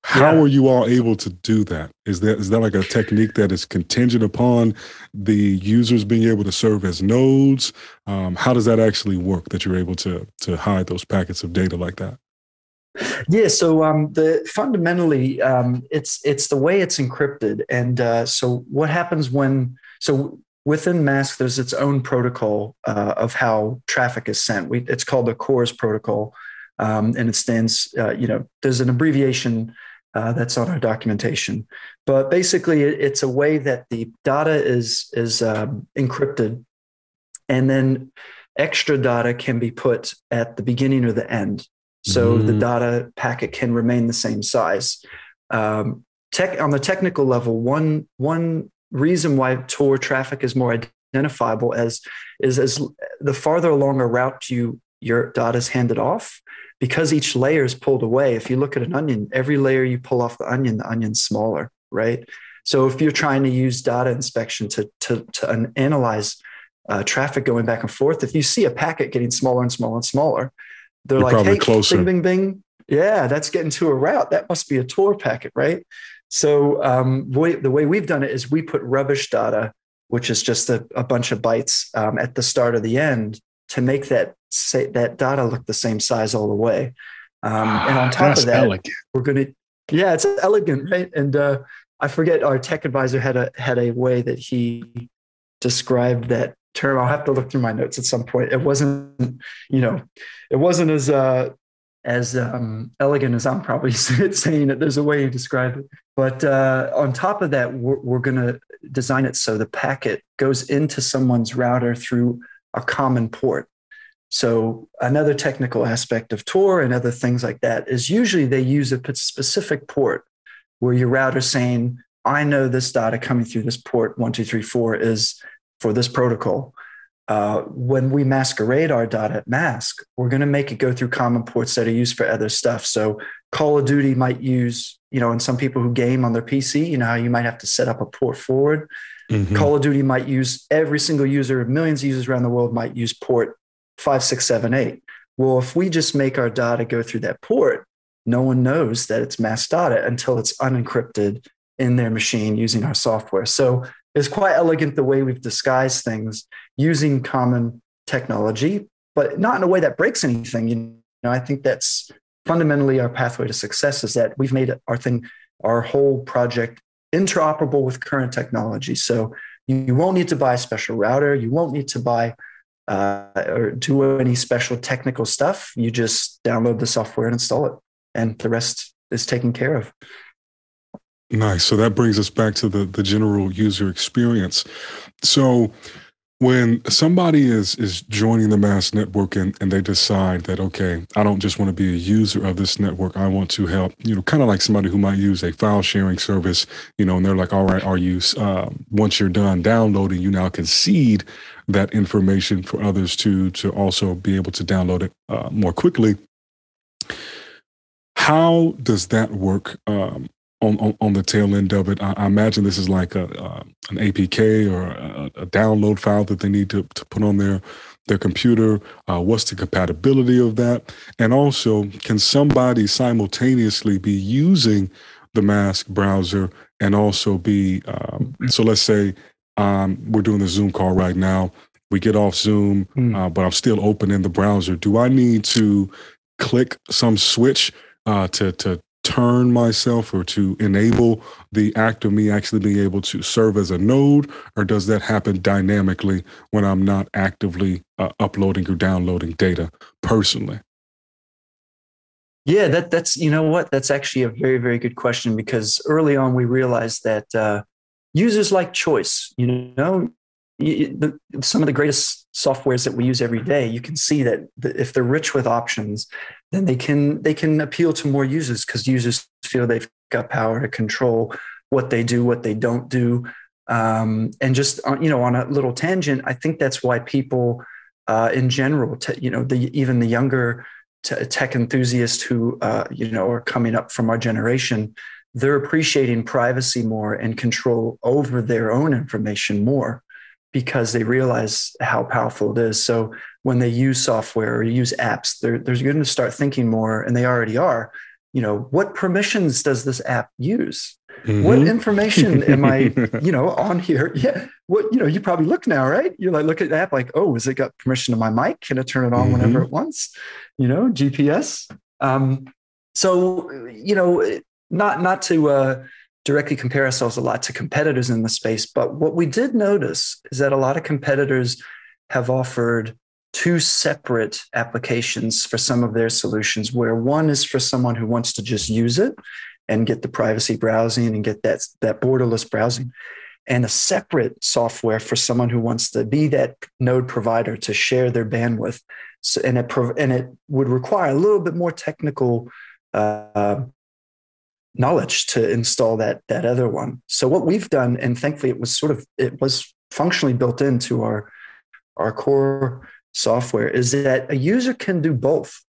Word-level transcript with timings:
How 0.06 0.34
yeah. 0.34 0.41
are 0.41 0.48
you 0.48 0.67
all 0.67 0.86
able 0.86 1.15
to 1.15 1.30
do 1.30 1.63
that? 1.63 1.89
Is 2.06 2.19
that 2.19 2.38
is 2.38 2.50
that 2.50 2.60
like 2.60 2.76
a 2.76 2.84
technique 2.84 3.36
that 3.36 3.52
is 3.54 3.65
contingent 3.65 4.22
upon 4.22 4.76
the 5.13 5.34
users 5.34 6.04
being 6.04 6.28
able 6.30 6.43
to 6.43 6.52
serve 6.52 6.84
as 6.84 7.02
nodes? 7.02 7.72
Um, 8.06 8.36
how 8.36 8.54
does 8.54 8.65
that 8.65 8.80
actually 8.80 9.15
work? 9.15 9.50
That 9.50 9.63
you're 9.65 9.78
able 9.78 9.96
to 9.96 10.28
to 10.41 10.58
hide 10.58 10.88
those 10.88 11.06
packets 11.06 11.41
of 11.43 11.54
data 11.54 11.78
like 11.78 11.96
that? 11.96 12.19
Yeah, 13.28 13.48
so 13.48 13.84
um, 13.84 14.14
the 14.14 14.48
fundamentally 14.54 15.42
um, 15.42 15.84
it's 15.90 16.20
it's 16.24 16.48
the 16.48 16.58
way 16.58 16.82
it's 16.82 17.00
encrypted, 17.00 17.64
and 17.70 18.00
uh, 18.00 18.26
so 18.26 18.66
what 18.70 18.90
happens 18.90 19.32
when 19.32 19.78
so 20.00 20.40
within 20.66 21.04
MASQ 21.04 21.38
there's 21.38 21.60
its 21.60 21.74
own 21.74 22.02
protocol 22.02 22.76
uh, 22.86 23.14
of 23.18 23.34
how 23.34 23.82
traffic 23.88 24.30
is 24.30 24.44
sent. 24.44 24.70
We, 24.70 24.80
it's 24.88 25.04
called 25.04 25.26
the 25.26 25.36
Cores 25.36 25.72
protocol, 25.72 26.34
um, 26.78 27.16
and 27.18 27.30
it 27.30 27.36
stands 27.36 27.94
uh, 27.98 28.12
you 28.12 28.28
know 28.28 28.48
there's 28.62 28.82
an 28.82 28.90
abbreviation 28.90 29.74
Uh, 30.16 30.32
that's 30.32 30.58
on 30.58 30.70
our 30.70 30.80
documentation. 30.80 31.66
But 32.06 32.30
basically, 32.30 32.84
it's 32.84 33.24
a 33.24 33.28
way 33.28 33.58
that 33.58 33.86
the 33.90 34.12
data 34.24 34.54
is 34.54 35.10
is 35.14 35.42
um, 35.42 35.88
encrypted, 35.96 36.64
and 37.48 37.68
then 37.68 38.12
extra 38.56 38.96
data 38.98 39.34
can 39.34 39.58
be 39.60 39.72
put 39.72 40.14
at 40.30 40.56
the 40.56 40.64
beginning 40.64 41.04
or 41.06 41.14
the 41.14 41.26
end. 41.26 41.68
So 42.04 42.38
mm-hmm. 42.38 42.48
the 42.48 42.54
data 42.54 43.12
packet 43.16 43.54
can 43.54 43.74
remain 43.74 44.08
the 44.08 44.13
same 44.13 44.44
size. 44.44 45.04
Um, 45.50 46.06
tech 46.32 46.60
on 46.60 46.72
the 46.72 46.80
technical 46.80 47.26
level, 47.26 47.62
one 47.62 48.08
one 48.18 48.72
reason 48.92 49.38
why 49.38 49.56
Tor 49.68 49.98
traffic 49.98 50.44
is 50.44 50.56
more 50.56 50.78
identifiable 51.13 51.74
as 51.74 52.02
is 52.42 52.60
as 52.60 52.82
the 53.22 53.34
farther 53.34 53.70
along 53.70 54.02
a 54.02 54.08
route 54.08 54.50
you 54.50 54.80
your 55.00 55.32
data 55.32 55.58
is 55.58 55.70
handed 55.70 56.00
off, 56.00 56.42
because 56.80 57.13
each 57.13 57.36
layer 57.36 57.63
is 57.63 57.76
pulled 57.76 58.04
away. 58.04 58.36
If 58.36 58.50
you 58.50 58.58
look 58.58 58.76
at 58.76 58.84
an 58.84 58.94
onion, 58.94 59.30
every 59.32 59.58
layer 59.58 59.84
you 59.84 60.00
pull 60.00 60.22
off 60.22 60.38
the 60.38 60.52
onion, 60.52 60.78
the 60.78 60.89
onion's 60.89 61.22
smaller, 61.22 61.72
right? 61.92 62.28
So 62.66 62.88
if 62.88 63.02
you're 63.02 63.12
trying 63.12 63.44
to 63.44 63.50
use 63.50 63.82
data 63.82 64.10
inspection 64.10 64.68
to 64.70 64.89
to, 65.02 65.26
to 65.34 65.72
analyze 65.76 66.38
uh, 66.89 67.04
traffic 67.04 67.46
going 67.46 67.66
back 67.66 67.82
and 67.82 67.92
forth, 67.92 68.24
if 68.24 68.34
you 68.36 68.42
see 68.42 68.66
a 68.66 68.72
packet 68.72 69.12
getting 69.12 69.32
smaller 69.32 69.62
and 69.62 69.72
smaller 69.72 69.96
and 69.96 70.06
smaller, 70.06 70.52
they're 71.06 71.20
you're 71.20 71.32
like, 71.32 71.46
"Hey, 71.46 71.58
closer. 71.58 71.98
bing, 71.98 72.06
bing, 72.06 72.22
bing, 72.22 72.63
yeah, 72.88 73.28
that's 73.28 73.50
getting 73.50 73.70
to 73.72 73.88
a 73.88 73.94
route. 73.94 74.32
That 74.32 74.50
must 74.50 74.70
be 74.70 74.78
a 74.78 74.84
Tor 74.84 75.18
packet, 75.18 75.52
right?" 75.56 75.86
So 76.30 76.84
um, 76.84 77.32
way, 77.32 77.56
the 77.56 77.72
way 77.72 77.86
we've 77.86 78.08
done 78.08 78.24
it 78.24 78.32
is 78.32 78.50
we 78.50 78.62
put 78.62 78.82
rubbish 78.82 79.30
data, 79.30 79.74
which 80.08 80.30
is 80.30 80.42
just 80.42 80.70
a, 80.70 80.86
a 80.96 81.04
bunch 81.04 81.32
of 81.32 81.42
bytes 81.42 81.96
um, 81.96 82.18
at 82.18 82.36
the 82.36 82.42
start 82.42 82.76
or 82.76 82.80
the 82.80 82.98
end, 82.98 83.39
to 83.70 83.82
make 83.82 84.08
that 84.08 84.36
say, 84.50 84.88
that 84.88 85.18
data 85.18 85.46
look 85.46 85.66
the 85.66 85.74
same 85.74 86.00
size 86.00 86.34
all 86.34 86.48
the 86.48 86.56
way. 86.56 86.94
Um, 87.44 87.68
and 87.68 87.98
on 88.00 88.10
top 88.10 88.38
of 88.38 88.46
that, 88.46 88.63
elegant. 88.63 88.96
we're 89.13 89.22
going 89.22 89.46
to 89.46 89.54
yeah, 89.92 90.13
it's 90.13 90.26
elegant, 90.26 90.89
right? 90.89 91.12
And 91.13 91.36
uh, 91.36 91.60
I 92.00 92.08
forget 92.08 92.44
our 92.44 92.58
tech 92.58 92.86
advisor 92.86 93.20
had 93.20 93.38
a 93.38 93.52
had 93.56 93.78
a 93.78 93.92
way 93.92 94.22
that 94.22 94.39
he 94.39 95.10
described 95.60 96.30
that 96.30 96.56
term. 96.74 97.00
I'll 97.00 97.08
have 97.08 97.26
to 97.26 97.32
look 97.32 97.52
through 97.52 97.62
my 97.62 97.74
notes 97.74 97.98
at 97.98 98.06
some 98.06 98.24
point. 98.24 98.52
It 98.52 98.62
wasn't, 98.62 99.42
you 99.70 99.82
know, 99.82 100.02
it 100.50 100.58
wasn't 100.58 100.92
as 100.92 101.10
uh, 101.10 101.50
as 102.06 102.36
um, 102.36 102.92
elegant 103.00 103.36
as 103.36 103.46
I'm 103.46 103.62
probably 103.62 103.92
saying 103.92 104.70
it. 104.70 104.80
There's 104.80 104.98
a 104.98 105.04
way 105.04 105.24
to 105.24 105.30
describe 105.30 105.78
it. 105.78 105.86
But 106.16 106.44
uh, 106.44 106.92
on 106.96 107.14
top 107.14 107.42
of 107.42 107.52
that, 107.52 107.74
we're, 107.74 108.00
we're 108.00 108.20
going 108.20 108.38
to 108.38 108.60
design 108.92 109.26
it 109.26 109.36
so 109.36 109.58
the 109.58 109.66
packet 109.66 110.24
goes 110.38 110.70
into 110.70 111.02
someone's 111.02 111.56
router 111.56 111.96
through 111.96 112.42
a 112.74 112.82
common 112.82 113.30
port. 113.30 113.70
So 114.30 114.90
another 115.00 115.34
technical 115.34 115.86
aspect 115.86 116.34
of 116.34 116.44
Tor 116.44 116.82
and 116.82 116.94
other 116.94 117.12
things 117.12 117.44
like 117.44 117.62
that 117.62 117.88
is 117.88 118.10
usually 118.10 118.48
they 118.48 118.62
use 118.62 118.92
a 118.92 119.16
specific 119.16 119.88
port 119.88 120.26
where 120.80 120.94
your 120.94 121.08
router 121.08 121.40
saying, 121.40 122.00
I 122.26 122.44
know 122.44 122.68
this 122.68 122.92
data 122.92 123.20
coming 123.20 123.46
through 123.46 123.64
this 123.64 123.78
port 123.78 124.18
one, 124.18 124.32
two, 124.32 124.44
three, 124.44 124.64
four 124.64 124.96
is 124.96 125.42
for 125.84 125.91
this 125.91 126.08
protocol. 126.08 126.74
Uh, 127.28 127.63
when 127.63 128.10
we 128.10 128.24
masquerade 128.24 128.89
our 128.89 129.06
data 129.06 129.36
at 129.36 129.50
MASQ, 129.50 130.02
we're 130.15 130.30
going 130.30 130.39
to 130.39 130.46
make 130.46 130.72
it 130.72 130.76
go 130.76 130.93
through 130.93 131.10
common 131.10 131.43
ports 131.43 131.76
that 131.76 131.88
are 131.88 131.91
used 131.91 132.15
for 132.15 132.26
other 132.26 132.48
stuff. 132.48 132.86
So 132.86 133.19
Call 133.52 133.78
of 133.78 133.86
Duty 133.86 134.15
might 134.15 134.39
use, 134.41 134.98
you 135.12 135.19
know, 135.19 135.32
and 135.32 135.41
some 135.41 135.58
people 135.58 135.82
who 135.82 135.91
game 135.91 136.24
on 136.24 136.32
their 136.32 136.41
PC, 136.41 136.89
you 136.89 136.98
know, 136.98 137.06
how 137.06 137.15
you 137.15 137.30
might 137.30 137.43
have 137.43 137.58
to 137.58 137.67
set 137.67 137.89
up 137.89 138.00
a 138.00 138.06
port 138.06 138.38
forward. 138.38 138.89
Mm-hmm. 139.30 139.58
Call 139.58 139.76
of 139.76 139.82
Duty 139.82 140.04
might 140.04 140.26
use 140.26 140.65
every 140.72 141.00
single 141.00 141.26
user, 141.26 141.65
millions 141.65 142.02
of 142.02 142.08
users 142.08 142.30
around 142.30 142.43
the 142.43 142.50
world 142.50 142.74
might 142.74 142.96
use 142.96 143.13
port 143.13 143.58
five, 143.98 144.24
six, 144.24 144.46
seven, 144.46 144.74
eight. 144.74 145.04
Well, 145.36 145.60
if 145.60 145.76
we 145.76 145.89
just 145.89 146.15
make 146.15 146.38
our 146.38 146.50
data 146.50 146.86
go 146.86 147.04
through 147.04 147.22
that 147.22 147.41
port, 147.41 147.86
no 148.26 148.41
one 148.41 148.63
knows 148.63 149.08
that 149.08 149.22
it's 149.22 149.36
MASQ 149.36 149.69
data 149.69 150.06
until 150.06 150.39
it's 150.39 150.56
unencrypted 150.58 151.46
in 151.78 151.98
their 151.98 152.10
machine 152.10 152.56
using 152.58 152.86
our 152.86 152.93
software. 152.93 153.46
So 153.46 153.84
it's 154.15 154.28
quite 154.28 154.54
elegant 154.54 154.95
the 154.95 155.04
way 155.04 155.23
we've 155.23 155.41
disguised 155.41 156.04
things 156.04 156.47
using 156.78 157.23
common 157.23 157.82
technology, 158.08 158.88
but 159.15 159.39
not 159.39 159.56
in 159.58 159.63
a 159.63 159.67
way 159.67 159.80
that 159.80 159.97
breaks 159.97 160.23
anything. 160.23 160.67
You 160.67 160.95
know, 161.23 161.32
I 161.32 161.39
think 161.39 161.63
that's 161.63 162.12
fundamentally 162.45 162.99
our 162.99 163.10
pathway 163.10 163.47
to 163.47 163.54
success 163.54 164.04
is 164.04 164.13
that 164.13 164.38
we've 164.38 164.54
made 164.54 164.73
our 164.88 164.97
thing, 164.97 165.26
our 165.63 165.82
whole 165.82 166.19
project 166.23 166.82
interoperable 167.13 167.84
with 167.84 168.04
current 168.04 168.34
technology. 168.34 168.95
So 168.95 169.36
you 169.67 169.95
won't 169.95 170.17
need 170.17 170.28
to 170.30 170.36
buy 170.36 170.56
a 170.56 170.58
special 170.58 170.97
router. 170.97 171.34
You 171.36 171.49
won't 171.52 171.73
need 171.73 171.88
to 171.89 171.99
buy 171.99 172.36
uh, 172.88 173.28
or 173.47 173.71
do 173.71 174.19
any 174.19 174.36
special 174.36 174.78
technical 174.78 175.26
stuff. 175.26 175.71
You 175.76 175.89
just 175.89 176.43
download 176.43 176.80
the 176.80 176.88
software 176.88 177.28
and 177.28 177.34
install 177.34 177.65
it, 177.67 177.73
and 178.13 178.38
the 178.39 178.49
rest 178.49 178.93
is 179.10 179.26
taken 179.26 179.54
care 179.54 179.76
of. 179.76 179.93
Nice. 181.34 181.65
So 181.65 181.76
that 181.78 181.96
brings 181.96 182.19
us 182.19 182.30
back 182.30 182.54
to 182.56 182.69
the 182.69 182.86
the 182.86 183.04
general 183.04 183.52
user 183.52 183.89
experience. 183.89 184.63
So 185.24 185.74
when 186.43 186.84
somebody 186.89 187.46
is 187.48 187.76
is 187.76 188.02
joining 188.04 188.50
the 188.50 188.58
MASQ 188.58 188.93
network 188.93 189.36
and, 189.36 189.56
and 189.62 189.72
they 189.72 189.82
decide 189.82 190.41
that 190.41 190.60
okay 190.60 191.06
i 191.15 191.24
don't 191.24 191.39
just 191.39 191.58
want 191.58 191.69
to 191.69 191.74
be 191.74 191.89
a 191.89 191.98
user 191.98 192.46
of 192.46 192.58
this 192.58 192.80
network 192.80 193.15
i 193.15 193.28
want 193.28 193.50
to 193.50 193.65
help 193.65 193.93
you 194.00 194.13
know 194.13 194.22
kind 194.24 194.43
of 194.43 194.50
like 194.50 194.62
somebody 194.62 194.89
who 194.89 194.98
might 194.98 195.17
use 195.17 195.41
a 195.41 195.54
file 195.54 195.82
sharing 195.82 196.17
service 196.17 196.67
you 196.98 197.06
know 197.06 197.15
and 197.15 197.26
they're 197.26 197.36
like 197.36 197.54
all 197.54 197.65
right 197.65 197.84
are 197.84 197.98
you 197.98 198.19
uh, 198.38 198.69
once 198.91 199.19
you're 199.19 199.30
done 199.30 199.62
downloading 199.62 200.22
you 200.22 200.30
now 200.30 200.50
concede 200.50 201.24
that 201.67 201.93
information 201.93 202.62
for 202.62 202.84
others 202.84 203.15
to 203.15 203.50
to 203.52 203.69
also 203.72 204.13
be 204.13 204.36
able 204.36 204.52
to 204.52 204.65
download 204.65 205.02
it 205.04 205.13
uh, 205.30 205.50
more 205.50 205.72
quickly 205.72 206.17
how 208.17 208.76
does 208.84 209.08
that 209.08 209.32
work 209.32 209.80
um, 209.88 210.28
on, 210.63 210.80
on, 210.80 210.97
on, 211.02 211.13
the 211.13 211.23
tail 211.23 211.56
end 211.56 211.73
of 211.73 211.89
it. 211.89 212.02
I, 212.02 212.13
I 212.17 212.26
imagine 212.26 212.63
this 212.63 212.78
is 212.78 212.89
like 212.89 213.15
a, 213.15 213.26
uh, 213.39 213.63
an 213.89 213.97
APK 213.97 214.71
or 214.71 214.84
a, 214.84 215.32
a, 215.41 215.45
download 215.45 215.99
file 215.99 216.23
that 216.26 216.39
they 216.39 216.49
need 216.49 216.69
to, 216.69 216.84
to 216.95 217.06
put 217.06 217.23
on 217.23 217.38
their 217.38 217.62
their 218.08 218.17
computer. 218.17 218.82
Uh, 219.08 219.21
what's 219.21 219.49
the 219.49 219.56
compatibility 219.56 220.39
of 220.39 220.56
that? 220.58 220.93
And 221.19 221.34
also, 221.34 221.86
can 221.86 222.19
somebody 222.19 222.88
simultaneously 222.88 223.97
be 223.97 224.12
using 224.12 224.89
the 225.34 225.41
MASQ 225.41 225.88
browser 225.88 226.49
and 226.80 226.95
also 226.95 227.38
be 227.38 227.82
um, 227.88 228.36
so? 228.47 228.63
Let's 228.63 228.82
say 228.82 229.13
um, 229.58 229.97
we're 230.12 230.21
doing 230.21 230.39
the 230.39 230.47
Zoom 230.47 230.71
call 230.71 230.93
right 230.93 231.15
now. 231.15 231.52
We 231.91 231.99
get 231.99 232.15
off 232.15 232.36
Zoom, 232.36 232.86
mm. 232.97 233.15
uh, 233.15 233.30
but 233.30 233.45
I'm 233.45 233.52
still 233.52 233.84
open 233.86 234.12
in 234.12 234.23
the 234.23 234.30
browser. 234.30 234.76
Do 234.76 234.97
I 234.97 235.10
need 235.10 235.43
to 235.45 235.91
click 236.39 236.78
some 236.89 237.17
switch 237.17 237.71
uh, 238.06 238.28
to 238.30 238.52
to 238.54 238.80
turn 239.04 239.52
myself 239.52 240.13
or 240.13 240.24
to 240.24 240.56
enable 240.60 241.22
the 241.52 241.76
act 241.76 242.06
of 242.06 242.13
me 242.13 242.30
actually 242.30 242.60
being 242.60 242.80
able 242.80 243.02
to 243.02 243.22
serve 243.22 243.58
as 243.58 243.70
a 243.70 243.78
node 243.78 244.32
or 244.56 244.63
does 244.63 244.88
that 244.88 245.02
happen 245.02 245.42
dynamically 245.42 246.24
when 246.52 246.63
i'm 246.63 246.84
not 246.86 247.10
actively 247.13 247.84
uh, 247.98 248.10
uploading 248.20 248.70
or 248.70 248.76
downloading 248.76 249.32
data 249.32 249.70
personally? 250.02 250.60
Yeah 252.46 252.68
that 252.68 252.92
that's 252.92 253.16
you 253.16 253.32
know 253.32 253.44
what? 253.44 253.72
That's 253.72 253.92
actually 253.92 254.24
a 254.24 254.30
very 254.30 254.58
very 254.58 254.78
good 254.78 254.96
question 254.96 255.36
because 255.36 255.82
early 255.86 256.18
on 256.18 256.34
we 256.34 256.46
realized 256.46 257.04
that 257.04 257.34
uh, 257.34 257.63
users 258.13 258.52
like 258.52 258.74
choice 258.74 259.34
you 259.38 259.74
know? 259.78 260.10
Some 261.42 261.62
of 261.62 261.66
the 261.66 261.74
greatest 261.74 262.28
softwares 262.34 262.84
that 262.86 262.94
we 262.94 263.06
use 263.06 263.22
every 263.22 263.42
day, 263.42 263.68
you 263.68 263.82
can 263.82 263.96
see 263.96 264.24
that 264.24 264.48
if 264.63 264.94
they're 264.94 265.04
rich 265.04 265.34
with 265.34 265.48
options, 265.48 266.08
then 266.54 266.66
they 266.66 266.76
can 266.76 267.22
they 267.24 267.34
can 267.34 267.60
appeal 267.60 267.92
to 267.94 268.08
more 268.08 268.24
users 268.24 268.63
because 268.63 268.88
users 268.88 269.28
feel 269.44 269.66
they've 269.66 269.89
got 270.12 270.30
power 270.30 270.62
to 270.62 270.68
control 270.68 271.34
what 271.72 271.89
they 271.89 272.04
do, 272.04 272.24
what 272.24 272.44
they 272.44 272.54
don't 272.54 272.88
do, 272.88 273.26
um, 273.68 274.30
and 274.39 274.54
just 274.54 274.80
you 275.02 275.10
know 275.10 275.24
on 275.24 275.36
a 275.36 275.46
little 275.46 275.74
tangent, 275.74 276.22
I 276.26 276.34
think 276.34 276.60
that's 276.60 276.84
why 276.84 277.00
people 277.00 277.63
uh, 278.08 278.30
in 278.34 278.50
general, 278.50 278.96
te- 278.98 279.20
you 279.20 279.30
know, 279.30 279.44
the, 279.44 279.70
even 279.78 280.00
the 280.00 280.06
younger 280.06 280.66
tech 281.04 281.56
enthusiasts 281.56 282.22
who 282.22 282.58
uh, 282.62 282.86
you 282.92 283.10
know 283.10 283.30
are 283.30 283.42
coming 283.42 283.76
up 283.76 283.92
from 283.92 284.10
our 284.10 284.18
generation, 284.18 284.94
they're 285.34 285.56
appreciating 285.56 286.24
privacy 286.24 286.84
more 286.84 287.13
and 287.13 287.38
control 287.38 287.98
over 288.04 288.42
their 288.42 288.72
own 288.72 288.94
information 288.94 289.66
more 289.66 290.04
because 290.54 290.94
they 290.94 291.04
realize 291.04 291.76
how 291.82 292.04
powerful 292.04 292.58
it 292.58 292.62
is. 292.63 292.82
So 292.82 293.13
when 293.42 293.60
they 293.60 293.68
use 293.68 294.02
software 294.02 294.56
or 294.56 294.63
use 294.63 294.94
apps, 295.00 295.39
they're, 295.39 295.58
they're 295.58 295.76
going 295.76 295.98
to 295.98 296.06
start 296.06 296.34
thinking 296.34 296.70
more, 296.70 297.02
and 297.02 297.18
they 297.18 297.26
already 297.26 297.58
are. 297.58 297.92
You 298.32 298.42
know, 298.42 298.60
what 298.72 298.96
permissions 298.96 299.62
does 299.62 299.84
this 299.84 300.02
app 300.06 300.30
use? 300.38 300.98
Mm-hmm. 301.24 301.44
What 301.44 301.60
information 301.60 302.44
am 302.44 302.66
I, 302.66 302.78
you 303.22 303.32
know, 303.32 303.50
on 303.50 303.80
here? 303.80 304.13
Yeah. 304.24 304.48
What, 304.68 304.86
you 304.94 304.98
know, 304.98 305.06
you 305.06 305.20
probably 305.20 305.46
look 305.46 305.68
now, 305.68 305.86
right? 305.86 306.13
You're 306.18 306.32
like 306.32 306.46
look 306.46 306.62
at 306.62 306.70
the 306.70 306.78
app 306.78 306.94
like, 306.94 307.12
oh, 307.16 307.34
has 307.34 307.48
it 307.48 307.56
got 307.56 307.78
permission 307.78 308.13
to 308.13 308.18
my 308.18 308.30
mic? 308.30 308.62
Can 308.62 308.78
it 308.78 308.88
turn 308.88 309.06
it 309.06 309.13
on 309.13 309.26
mm-hmm. 309.26 309.34
whenever 309.34 309.62
it 309.62 309.72
wants? 309.72 310.16
You 310.58 310.70
know, 310.70 310.88
GPS. 310.88 311.70
Um, 312.00 312.46
so, 312.96 313.52
you 313.68 313.94
know, 313.94 314.39
not 314.70 315.02
not 315.02 315.22
to 315.24 315.50
uh, 315.50 315.84
directly 316.26 316.56
compare 316.56 316.86
ourselves 316.86 317.18
a 317.18 317.22
lot 317.22 317.44
to 317.44 317.54
competitors 317.54 318.10
in 318.10 318.24
the 318.24 318.30
space. 318.30 318.66
But 318.66 318.96
what 318.96 319.16
we 319.16 319.26
did 319.26 319.54
notice 319.54 320.22
is 320.32 320.38
that 320.38 320.54
a 320.54 320.58
lot 320.58 320.78
of 320.78 320.84
competitors 320.84 321.62
have 322.10 322.30
offered 322.30 322.98
two 323.34 323.60
separate 323.60 324.44
applications 324.54 325.46
for 325.46 325.58
some 325.58 325.84
of 325.84 325.94
their 325.94 326.10
solutions, 326.10 326.72
where 326.72 326.96
one 326.96 327.30
is 327.30 327.44
for 327.44 327.60
someone 327.60 327.96
who 327.96 328.06
wants 328.06 328.34
to 328.34 328.44
just 328.44 328.70
use 328.70 329.00
it, 329.00 329.16
and 329.70 329.88
get 329.88 330.02
the 330.02 330.08
privacy 330.08 330.58
browsing 330.58 331.08
and 331.08 331.24
get 331.24 331.42
that, 331.44 331.66
that 331.82 332.02
borderless 332.02 332.50
browsing. 332.50 332.92
And 333.48 333.66
a 333.66 333.70
separate 333.70 334.42
software 334.44 335.00
for 335.00 335.16
someone 335.16 335.50
who 335.50 335.60
wants 335.60 335.92
to 335.92 336.06
be 336.06 336.28
that 336.30 336.58
node 336.80 337.08
provider 337.08 337.58
to 337.58 337.74
share 337.74 338.12
their 338.12 338.26
bandwidth. 338.26 338.82
So, 339.22 339.42
and, 339.44 339.58
it, 339.58 339.72
and 339.98 340.12
it 340.14 340.28
would 340.50 340.70
require 340.70 341.12
a 341.12 341.16
little 341.16 341.40
bit 341.40 341.56
more 341.56 341.72
technical 341.72 342.50
uh, 342.94 343.64
knowledge 344.76 345.28
to 345.28 345.50
install 345.50 345.98
that 345.98 346.22
that 346.28 346.46
other 346.46 346.68
one. 346.68 347.02
So 347.08 347.28
what 347.28 347.46
we've 347.46 347.70
done, 347.70 347.98
and 347.98 348.18
thankfully 348.18 348.50
it 348.50 348.60
was 348.60 348.76
sort 348.76 348.92
of 348.92 349.06
it 349.18 349.40
was 349.42 349.74
functionally 349.92 350.34
built 350.34 350.62
into 350.62 351.04
our 351.04 351.32
our 351.98 352.12
core 352.12 352.88
software, 353.12 353.68
is 353.68 353.92
that 353.92 354.32
a 354.32 354.36
user 354.36 354.74
can 354.74 355.02
do 355.02 355.14
both 355.14 355.64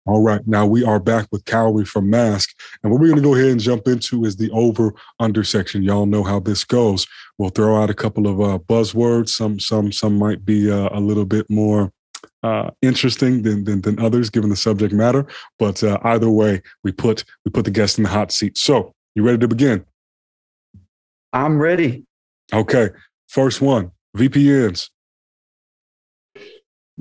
All 0.07 0.21
right, 0.21 0.45
now 0.45 0.67
we 0.67 0.83
are 0.83 0.99
back 0.99 1.27
with 1.31 1.45
Kauri 1.45 1.83
from 1.83 2.11
MASQ, 2.11 2.53
and 2.83 2.91
what 2.91 3.01
we're 3.01 3.07
going 3.07 3.21
to 3.21 3.27
go 3.27 3.33
ahead 3.33 3.49
and 3.49 3.59
jump 3.59 3.87
into 3.87 4.23
is 4.23 4.35
the 4.35 4.51
over 4.51 4.93
under 5.19 5.43
section. 5.43 5.81
Y'all 5.81 6.05
know 6.05 6.23
how 6.23 6.39
this 6.39 6.63
goes. 6.63 7.07
We'll 7.39 7.49
throw 7.49 7.81
out 7.81 7.89
a 7.89 7.95
couple 7.95 8.27
of 8.27 8.39
uh, 8.39 8.59
buzzwords. 8.59 9.29
Some, 9.29 9.59
some, 9.59 9.91
some 9.91 10.15
might 10.19 10.45
be 10.45 10.71
uh, 10.71 10.89
a 10.91 10.99
little 10.99 11.25
bit 11.25 11.49
more 11.49 11.91
uh, 12.43 12.69
interesting 12.83 13.41
than, 13.41 13.63
than, 13.63 13.81
than 13.81 13.99
others, 13.99 14.29
given 14.29 14.51
the 14.51 14.55
subject 14.55 14.93
matter. 14.93 15.25
But 15.57 15.83
uh, 15.83 15.97
either 16.03 16.29
way, 16.29 16.61
we 16.83 16.91
put 16.91 17.23
we 17.43 17.49
put 17.49 17.65
the 17.65 17.71
guest 17.71 17.97
in 17.97 18.03
the 18.03 18.09
hot 18.11 18.31
seat. 18.31 18.59
So, 18.59 18.93
you 19.15 19.23
ready 19.23 19.39
to 19.39 19.47
begin? 19.47 19.85
I'm 21.33 21.57
ready. 21.57 22.05
Okay. 22.53 22.89
First 23.27 23.59
one 23.59 23.91
VPNs. 24.15 24.89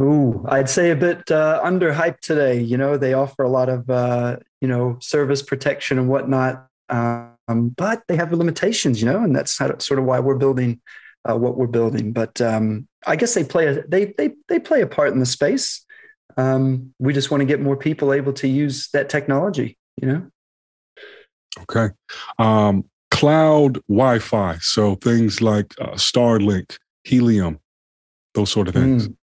Ooh, 0.01 0.45
I'd 0.49 0.69
say 0.69 0.91
a 0.91 0.97
bit 0.97 1.31
uh, 1.31 1.63
underhyped 1.65 2.21
today. 2.21 2.61
You 2.61 2.77
know, 2.77 2.97
they 2.97 3.15
offer 3.15 3.45
a 3.45 3.49
lot 3.49 3.69
of, 3.69 3.89
uh, 3.89 4.39
you 4.61 4.67
know, 4.67 4.97
service 5.01 5.41
protection 5.41 5.99
and 5.99 6.09
whatnot, 6.09 6.67
um, 6.89 7.69
but 7.77 8.03
they 8.09 8.17
have 8.17 8.33
limitations, 8.33 9.01
you 9.01 9.07
know, 9.07 9.23
and 9.23 9.37
that's 9.37 9.53
sort 9.53 9.99
of 9.99 10.05
why 10.05 10.19
we're 10.19 10.35
building 10.35 10.81
uh, 11.29 11.37
what 11.37 11.57
we're 11.57 11.69
building. 11.69 12.13
But 12.13 12.41
um, 12.41 12.89
I 13.07 13.17
guess 13.17 13.35
they 13.35 13.45
play 13.45 13.69
a, 13.69 13.87
they, 13.87 14.07
they, 14.19 14.33
they 14.49 14.59
play 14.59 14.81
a 14.81 14.87
part 14.87 15.13
in 15.13 15.21
the 15.21 15.27
space. 15.27 15.85
Um, 16.37 16.93
we 16.99 17.13
just 17.13 17.31
want 17.31 17.43
to 17.43 17.47
get 17.47 17.61
more 17.61 17.77
people 17.77 18.13
able 18.13 18.33
to 18.35 18.49
use 18.49 18.89
that 18.93 19.09
technology, 19.09 19.79
you 20.03 20.09
know? 20.09 20.27
Okay. 21.63 21.95
Um, 22.39 22.85
cloud 23.13 23.75
Wi 23.89 24.19
Fi. 24.19 24.59
So 24.61 24.97
things 24.97 25.41
like 25.41 25.73
uh, 25.81 25.93
Starlink, 25.93 26.77
Helium, 27.05 27.61
those 28.35 28.51
sort 28.51 28.67
of 28.67 28.75
things. 28.75 29.09
Mm. 29.09 29.17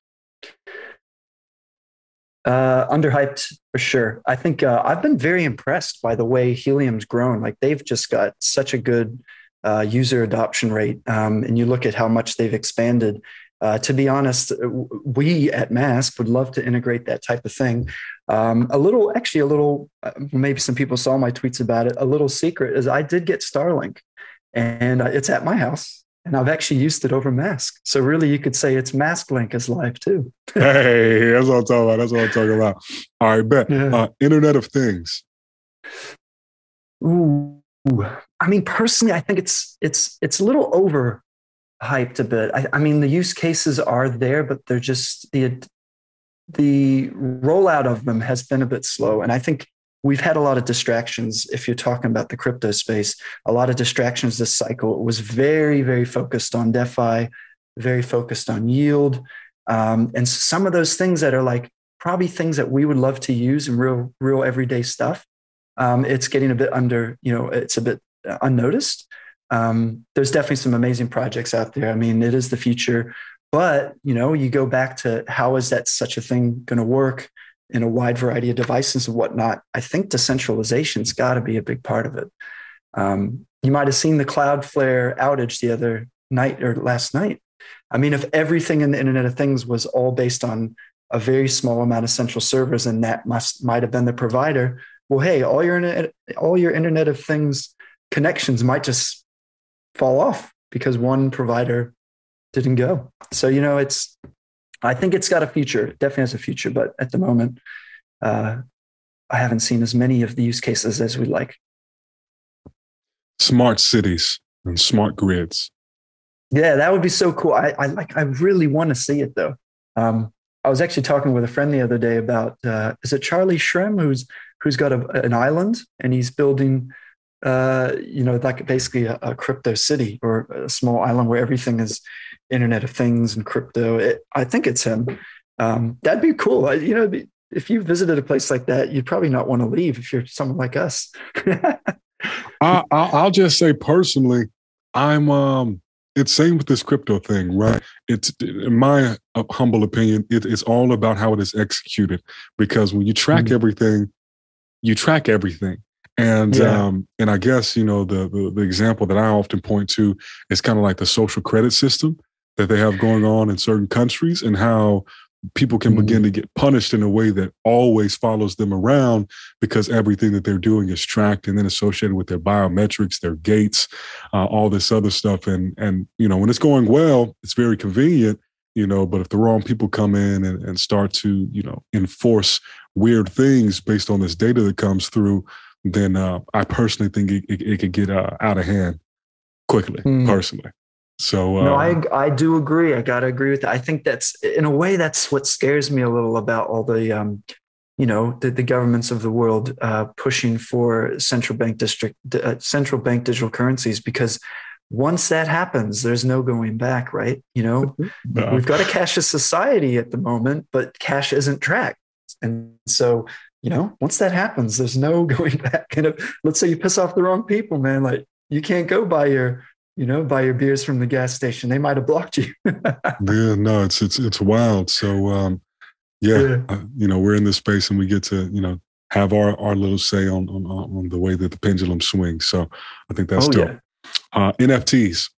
Uh, 2.47 2.87
underhyped 2.89 3.55
for 3.71 3.79
sure. 3.79 4.23
I 4.27 4.35
think 4.35 4.63
uh, 4.63 4.83
I've 4.83 5.03
been 5.03 5.19
very 5.19 5.45
impressed 5.45 6.01
by 6.01 6.15
the 6.15 6.25
way 6.25 6.55
Helium's 6.55 7.05
grown. 7.05 7.43
Like 7.43 7.57
they've 7.61 7.85
just 7.85 8.09
got 8.09 8.35
such 8.39 8.73
a 8.73 8.79
good 8.79 9.23
uh, 9.63 9.85
user 9.87 10.23
adoption 10.23 10.73
rate. 10.73 11.01
Um, 11.07 11.45
and 11.45 11.59
you 11.59 11.67
look 11.67 11.85
at 11.85 11.95
how 11.95 12.09
much 12.09 12.37
they've 12.37 12.55
expanded. 12.55 13.21
Uh, 13.61 13.77
to 13.77 13.93
be 13.93 14.09
honest, 14.09 14.53
we 15.05 15.53
at 15.53 15.71
MASQ 15.71 16.17
would 16.17 16.31
love 16.31 16.51
to 16.53 16.65
integrate 16.65 17.05
that 17.05 17.23
type 17.23 17.45
of 17.45 17.53
thing. 17.53 17.91
Um, 18.29 18.69
a 18.71 18.79
little, 18.79 19.15
actually, 19.15 19.43
a 19.43 19.47
little, 19.47 19.91
uh, 20.03 20.13
maybe 20.33 20.61
some 20.61 20.75
people 20.75 20.97
saw 20.97 21.19
my 21.19 21.31
tweets 21.31 21.61
about 21.61 21.87
it. 21.87 21.95
A 21.99 22.07
little 22.07 22.31
secret 22.31 22.75
is 22.75 22.89
I 22.89 23.03
did 23.03 23.27
get 23.27 23.41
Starlink 23.41 23.99
and 24.55 25.03
uh, 25.03 25.11
it's 25.13 25.29
at 25.29 25.45
my 25.45 25.57
house 25.57 26.00
and 26.31 26.37
I've 26.37 26.49
actually 26.49 26.79
used 26.79 27.05
it 27.05 27.13
over 27.13 27.33
MASQ. 27.33 27.73
So 27.83 27.99
really, 27.99 28.31
you 28.31 28.39
could 28.39 28.55
say 28.55 28.77
it's 28.77 28.93
MASQ 28.93 29.33
Link 29.33 29.53
is 29.53 29.69
live 29.69 29.99
too. 29.99 30.33
hey, 30.55 31.33
that's 31.33 31.49
what 31.49 31.57
I'm 31.57 31.65
talking 31.65 31.83
about. 31.83 31.97
That's 31.97 32.13
what 32.13 32.21
I'm 32.21 32.29
talking 32.29 32.55
about. 32.55 32.77
All 33.21 33.37
right, 33.37 33.49
bet. 33.49 33.69
Yeah. 33.69 33.97
Uh, 33.97 34.09
Internet 34.21 34.55
of 34.55 34.67
Things. 34.67 35.25
Ooh, 37.05 37.61
I 38.39 38.47
mean, 38.47 38.65
personally, 38.65 39.13
I 39.13 39.19
think 39.19 39.41
it's 39.41 39.77
it's 39.81 40.19
it's 40.23 40.39
a 40.39 40.45
little 40.45 40.71
over 40.73 41.25
hyped 41.83 42.21
a 42.21 42.25
bit. 42.25 42.53
I, 42.55 42.67
I 42.75 42.79
mean, 42.79 43.01
the 43.01 43.09
use 43.09 43.35
cases 43.35 43.81
are 43.81 44.09
there, 44.09 44.45
but 44.45 44.65
they're 44.67 44.79
just 44.79 45.33
the 45.33 45.61
the 46.47 47.09
rollout 47.11 47.87
of 47.87 48.05
them 48.05 48.21
has 48.21 48.45
been 48.45 48.63
a 48.63 48.67
bit 48.67 48.85
slow. 48.85 49.21
And 49.21 49.33
I 49.33 49.41
think 49.41 49.67
we've 50.03 50.21
had 50.21 50.37
a 50.37 50.41
lot 50.41 50.59
of 50.59 50.65
distractions. 50.65 51.47
If 51.53 51.69
you're 51.69 51.75
talking 51.75 52.11
about 52.11 52.29
the 52.29 52.37
crypto 52.37 52.71
space, 52.71 53.17
a 53.47 53.53
lot 53.53 53.71
of 53.71 53.77
distractions 53.77 54.39
this 54.39 54.53
cycle. 54.53 54.95
It 54.95 55.03
was 55.03 55.21
very, 55.21 55.83
very 55.83 56.05
focused 56.05 56.55
on 56.55 56.73
DeFi, 56.73 57.29
very 57.79 58.03
focused 58.03 58.49
on 58.49 58.69
yield. 58.69 59.23
Um, 59.67 60.11
and 60.15 60.29
some 60.29 60.67
of 60.67 60.73
those 60.73 60.97
things 60.97 61.21
that 61.21 61.35
are 61.35 61.43
like 61.43 61.71
probably 61.99 62.29
things 62.29 62.57
that 62.57 62.71
we 62.71 62.85
would 62.85 62.97
love 62.97 63.21
to 63.21 63.33
use 63.33 63.69
in 63.69 63.77
real, 63.77 64.13
real 64.21 64.43
everyday 64.43 64.83
stuff. 64.83 65.27
Um, 65.77 66.05
it's 66.05 66.29
getting 66.29 66.51
a 66.51 66.55
bit 66.55 66.73
under, 66.73 67.19
you 67.23 67.33
know, 67.33 67.49
it's 67.49 67.77
a 67.77 67.83
bit 67.83 68.01
unnoticed. 68.43 69.07
Um, 69.51 70.07
there's 70.15 70.31
definitely 70.31 70.57
some 70.57 70.75
amazing 70.75 71.09
projects 71.09 71.55
out 71.55 71.75
there. 71.75 71.91
I 71.91 71.95
mean, 71.95 72.23
it 72.23 72.35
is 72.35 72.51
the 72.51 72.57
future. 72.57 73.15
But 73.53 73.95
you 74.05 74.15
know, 74.15 74.33
you 74.33 74.49
go 74.49 74.65
back 74.67 74.97
to 74.99 75.25
how 75.27 75.57
is 75.57 75.71
that 75.71 75.89
such 75.89 76.17
a 76.17 76.21
thing 76.21 76.63
going 76.65 76.79
to 76.79 76.85
work 76.85 77.31
in 77.73 77.83
a 77.83 77.89
wide 77.89 78.19
variety 78.19 78.51
of 78.51 78.57
devices 78.57 79.09
and 79.09 79.17
whatnot? 79.17 79.63
I 79.75 79.81
think 79.81 80.11
decentralization's 80.11 81.13
got 81.13 81.35
to 81.35 81.41
be 81.41 81.57
a 81.57 81.63
big 81.63 81.83
part 81.83 82.07
of 82.07 82.17
it. 82.17 82.31
Um, 82.95 83.47
you 83.63 83.71
might 83.71 83.87
have 83.87 83.95
seen 83.95 84.17
the 84.17 84.25
Cloudflare 84.25 85.17
outage 85.19 85.61
the 85.61 85.73
other 85.73 86.09
night 86.31 86.63
or 86.63 86.77
last 86.77 87.15
night. 87.15 87.43
I 87.91 87.99
mean, 87.99 88.13
if 88.13 88.25
everything 88.33 88.81
in 88.81 88.91
the 88.91 88.99
Internet 88.99 89.27
of 89.27 89.37
Things 89.37 89.67
was 89.67 89.87
all 89.87 90.13
based 90.13 90.45
on 90.45 90.77
a 91.11 91.19
very 91.19 91.49
small 91.49 91.83
amount 91.83 92.05
of 92.05 92.11
central 92.11 92.41
servers, 92.41 92.87
and 92.87 93.03
that 93.05 93.27
must 93.27 93.65
might 93.65 93.83
have 93.83 93.91
been 93.91 94.05
the 94.05 94.13
provider. 94.13 94.81
Well, 95.09 95.21
hey, 95.21 95.43
all 95.43 95.63
your 95.63 96.09
all 96.37 96.57
your 96.57 96.71
Internet 96.71 97.09
of 97.09 97.21
Things 97.21 97.75
connections 98.11 98.63
might 98.63 98.85
just 98.85 99.25
fall 99.95 100.21
off 100.21 100.53
because 100.71 100.97
one 100.97 101.31
provider 101.31 101.93
didn't 102.53 102.77
go. 102.77 103.13
So, 103.33 103.49
you 103.49 103.61
know, 103.61 103.79
it's, 103.79 104.17
I 104.83 104.95
think 104.95 105.15
it's 105.15 105.29
got 105.29 105.43
a 105.43 105.47
future, 105.47 105.89
it 105.89 105.99
definitely 105.99 106.23
has 106.23 106.35
a 106.35 106.39
future, 106.39 106.71
but 106.71 106.95
at 106.99 107.13
the 107.13 107.19
moment, 107.19 107.59
uh, 108.23 108.59
I 109.29 109.37
haven't 109.37 109.61
seen 109.61 109.83
as 109.83 109.95
many 109.95 110.23
of 110.23 110.37
the 110.37 110.43
use 110.43 110.61
cases 110.61 111.01
as 111.01 111.19
we'd 111.19 111.29
like. 111.29 111.57
Smart 113.39 113.81
cities 113.81 114.41
and 114.65 114.79
smart 114.79 115.17
grids. 115.17 115.71
Yeah, 116.51 116.77
that 116.77 116.93
would 116.93 117.03
be 117.03 117.09
so 117.09 117.33
cool. 117.33 117.53
I, 117.53 117.75
I 117.79 117.87
like. 117.87 118.17
I 118.17 118.23
really 118.23 118.67
want 118.67 118.89
to 118.89 118.95
see 118.95 119.21
it 119.21 119.37
though. 119.37 119.55
Um, 119.95 120.33
I 120.65 120.69
was 120.69 120.81
actually 120.81 121.05
talking 121.05 121.33
with 121.33 121.45
a 121.45 121.49
friend 121.49 121.73
the 121.73 121.81
other 121.81 121.97
day 121.97 122.17
about 122.17 122.59
uh, 122.65 122.95
is 123.05 123.13
it 123.13 123.21
Charlie 123.23 123.57
Shrem 123.57 124.01
who's 124.01 124.27
who's 124.61 124.77
got 124.77 124.93
a, 124.93 125.09
an 125.23 125.33
island 125.33 125.79
and 126.01 126.13
he's 126.13 126.31
building 126.31 126.91
uh, 127.43 127.93
you 128.05 128.23
know, 128.23 128.37
like 128.37 128.67
basically 128.67 129.07
a, 129.07 129.19
a, 129.23 129.35
crypto 129.35 129.75
city 129.75 130.19
or 130.23 130.41
a 130.51 130.69
small 130.69 131.01
island 131.01 131.27
where 131.27 131.41
everything 131.41 131.81
is 131.81 132.03
Internet 132.51 132.85
of 132.85 132.91
Things 132.91 133.37
and 133.37 133.45
crypto. 133.45 133.99
It, 133.99 134.21
I 134.35 134.45
think 134.45 134.67
it's 134.67 134.85
him. 134.85 135.07
Um, 135.59 135.99
that'd 136.03 136.23
be 136.23 136.35
cool. 136.35 136.67
I, 136.67 136.75
you 136.75 136.95
know, 136.95 137.11
if 137.51 137.69
you 137.69 137.83
visited 137.83 138.19
a 138.19 138.23
place 138.23 138.51
like 138.51 138.67
that, 138.67 138.93
you'd 138.93 139.07
probably 139.07 139.29
not 139.29 139.49
want 139.49 139.63
to 139.63 139.69
leave 139.69 139.99
if 139.99 140.13
you're 140.13 140.27
someone 140.27 140.57
like 140.57 140.77
us. 140.77 141.13
I, 142.61 142.85
I'll 142.91 143.31
just 143.31 143.59
say 143.59 143.73
personally, 143.73 144.47
I'm 144.95 145.31
um 145.31 145.81
it's 146.17 146.33
same 146.33 146.59
with 146.59 146.67
this 146.67 146.83
crypto 146.83 147.19
thing, 147.19 147.57
right? 147.57 147.83
It's 148.09 148.33
in 148.41 148.77
my 148.77 149.17
humble 149.53 149.85
opinion, 149.85 150.27
it, 150.31 150.45
it's 150.45 150.63
all 150.65 150.93
about 150.93 151.17
how 151.17 151.33
it 151.35 151.41
is 151.41 151.55
executed. 151.55 152.23
Because 152.59 152.93
when 152.93 153.07
you 153.07 153.15
track 153.15 153.47
mm-hmm. 153.47 153.55
everything, 153.55 154.13
you 154.83 154.95
track 154.95 155.29
everything. 155.29 155.79
And 156.19 156.57
yeah. 156.57 156.87
um, 156.87 157.07
and 157.19 157.31
I 157.31 157.39
guess 157.39 157.77
you 157.77 157.85
know 157.85 158.05
the, 158.05 158.29
the, 158.29 158.53
the 158.55 158.63
example 158.63 159.07
that 159.07 159.17
I 159.17 159.27
often 159.27 159.61
point 159.61 159.89
to 159.91 160.17
is 160.51 160.61
kind 160.61 160.79
of 160.79 160.83
like 160.83 160.99
the 160.99 161.07
social 161.07 161.43
credit 161.43 161.73
system 161.73 162.19
that 162.57 162.69
they 162.69 162.79
have 162.79 162.99
going 162.99 163.25
on 163.25 163.51
in 163.51 163.59
certain 163.59 163.87
countries, 163.87 164.43
and 164.43 164.57
how 164.57 165.05
people 165.55 165.79
can 165.79 165.93
mm-hmm. 165.93 166.03
begin 166.03 166.23
to 166.23 166.31
get 166.31 166.53
punished 166.55 166.93
in 166.93 167.03
a 167.03 167.09
way 167.09 167.31
that 167.31 167.53
always 167.65 168.17
follows 168.17 168.57
them 168.57 168.75
around 168.75 169.31
because 169.61 169.89
everything 169.89 170.33
that 170.33 170.45
they're 170.45 170.59
doing 170.59 170.89
is 170.91 171.05
tracked 171.05 171.49
and 171.49 171.57
then 171.57 171.67
associated 171.67 172.15
with 172.15 172.27
their 172.27 172.39
biometrics, 172.39 173.21
their 173.21 173.37
gates, 173.37 173.89
uh, 174.35 174.45
all 174.45 174.69
this 174.69 174.93
other 174.93 175.11
stuff. 175.11 175.47
And 175.47 175.75
and 175.79 176.07
you 176.19 176.29
know 176.29 176.37
when 176.37 176.51
it's 176.51 176.59
going 176.59 176.87
well, 176.87 177.37
it's 177.43 177.55
very 177.55 177.77
convenient. 177.77 178.41
You 178.77 178.87
know, 178.87 179.05
but 179.05 179.21
if 179.21 179.31
the 179.31 179.37
wrong 179.37 179.63
people 179.63 179.89
come 179.89 180.15
in 180.15 180.45
and, 180.45 180.63
and 180.63 180.79
start 180.79 181.13
to, 181.15 181.49
you 181.51 181.63
know, 181.63 181.83
enforce 181.93 182.61
weird 182.95 183.29
things 183.29 183.81
based 183.81 184.11
on 184.11 184.21
this 184.21 184.37
data 184.37 184.63
that 184.63 184.77
comes 184.77 185.09
through, 185.09 185.45
then 185.83 186.15
uh, 186.15 186.39
I 186.55 186.65
personally 186.65 187.11
think 187.11 187.33
it, 187.33 187.45
it, 187.49 187.63
it 187.63 187.81
could 187.81 187.91
get 187.91 188.11
uh, 188.11 188.31
out 188.41 188.59
of 188.59 188.67
hand 188.67 189.01
quickly. 189.67 190.03
Mm. 190.03 190.25
Personally, 190.25 190.71
so 191.21 191.59
uh, 191.59 191.65
no, 191.65 191.75
I 191.75 192.03
I 192.11 192.31
do 192.31 192.57
agree. 192.57 192.95
I 192.95 193.03
gotta 193.03 193.27
agree 193.27 193.51
with 193.51 193.61
that. 193.61 193.71
I 193.71 193.77
think 193.77 194.05
that's 194.05 194.35
in 194.43 194.65
a 194.65 194.71
way 194.71 194.97
that's 194.97 195.31
what 195.31 195.47
scares 195.47 195.91
me 195.91 196.01
a 196.01 196.09
little 196.09 196.39
about 196.39 196.69
all 196.69 196.83
the 196.83 197.13
um, 197.13 197.43
you 197.99 198.07
know 198.07 198.39
the, 198.41 198.51
the 198.51 198.63
governments 198.63 199.11
of 199.11 199.21
the 199.21 199.31
world 199.31 199.77
uh, 199.83 200.07
pushing 200.17 200.57
for 200.57 201.19
central 201.19 201.59
bank 201.59 201.77
district 201.77 202.17
uh, 202.35 202.59
central 202.59 202.99
bank 202.99 203.25
digital 203.25 203.51
currencies 203.51 204.01
because 204.01 204.41
once 204.89 205.29
that 205.29 205.47
happens, 205.47 206.03
there's 206.03 206.25
no 206.25 206.43
going 206.43 206.79
back, 206.79 207.13
right? 207.13 207.45
You 207.55 207.65
know, 207.65 207.97
no. 208.25 208.55
we've 208.55 208.65
got 208.65 208.81
a 208.81 208.85
cashless 208.85 209.25
society 209.25 209.99
at 209.99 210.11
the 210.11 210.17
moment, 210.17 210.69
but 210.73 210.99
cash 210.99 211.35
isn't 211.35 211.61
tracked. 211.61 212.01
And 212.41 212.77
so, 212.89 213.27
you 213.61 213.69
know, 213.69 213.95
once 214.01 214.17
that 214.19 214.33
happens, 214.33 214.79
there's 214.79 214.97
no 214.97 215.25
going 215.37 215.59
back. 215.59 215.97
And 215.99 216.07
if, 216.07 216.35
let's 216.45 216.59
say 216.59 216.69
you 216.69 216.79
piss 216.79 216.97
off 216.97 217.15
the 217.15 217.23
wrong 217.23 217.43
people, 217.43 217.79
man, 217.79 218.03
like 218.03 218.25
you 218.49 218.63
can't 218.63 218.89
go 218.89 219.05
buy 219.05 219.27
your, 219.27 219.65
you 219.97 220.07
know, 220.07 220.23
buy 220.23 220.43
your 220.43 220.55
beers 220.55 220.85
from 220.85 220.99
the 220.99 221.07
gas 221.07 221.35
station. 221.35 221.69
They 221.69 221.79
might 221.79 221.97
have 221.97 222.07
blocked 222.07 222.39
you. 222.39 222.53
yeah, 222.65 223.55
no, 223.55 223.83
it's 223.85 224.03
it's 224.03 224.19
it's 224.19 224.41
wild. 224.41 224.91
So, 224.91 225.29
um, 225.29 225.61
yeah, 226.21 226.41
yeah. 226.41 226.57
Uh, 226.69 226.83
you 226.97 227.09
know, 227.09 227.19
we're 227.19 227.35
in 227.35 227.45
this 227.45 227.57
space 227.57 227.91
and 227.91 227.99
we 227.99 228.07
get 228.07 228.23
to, 228.25 228.49
you 228.53 228.61
know, 228.61 228.81
have 229.11 229.33
our 229.33 229.59
our 229.61 229.75
little 229.75 229.99
say 229.99 230.29
on 230.29 230.49
on 230.49 230.67
on 230.67 231.09
the 231.09 231.19
way 231.19 231.35
that 231.35 231.51
the 231.51 231.59
pendulum 231.59 232.01
swings. 232.01 232.47
So, 232.47 232.69
I 233.11 233.15
think 233.15 233.29
that's 233.29 233.49
oh, 233.49 233.53
dope. 233.53 233.69
Yeah. 233.69 233.79
Uh, 234.33 234.53
NFTs. 234.53 235.31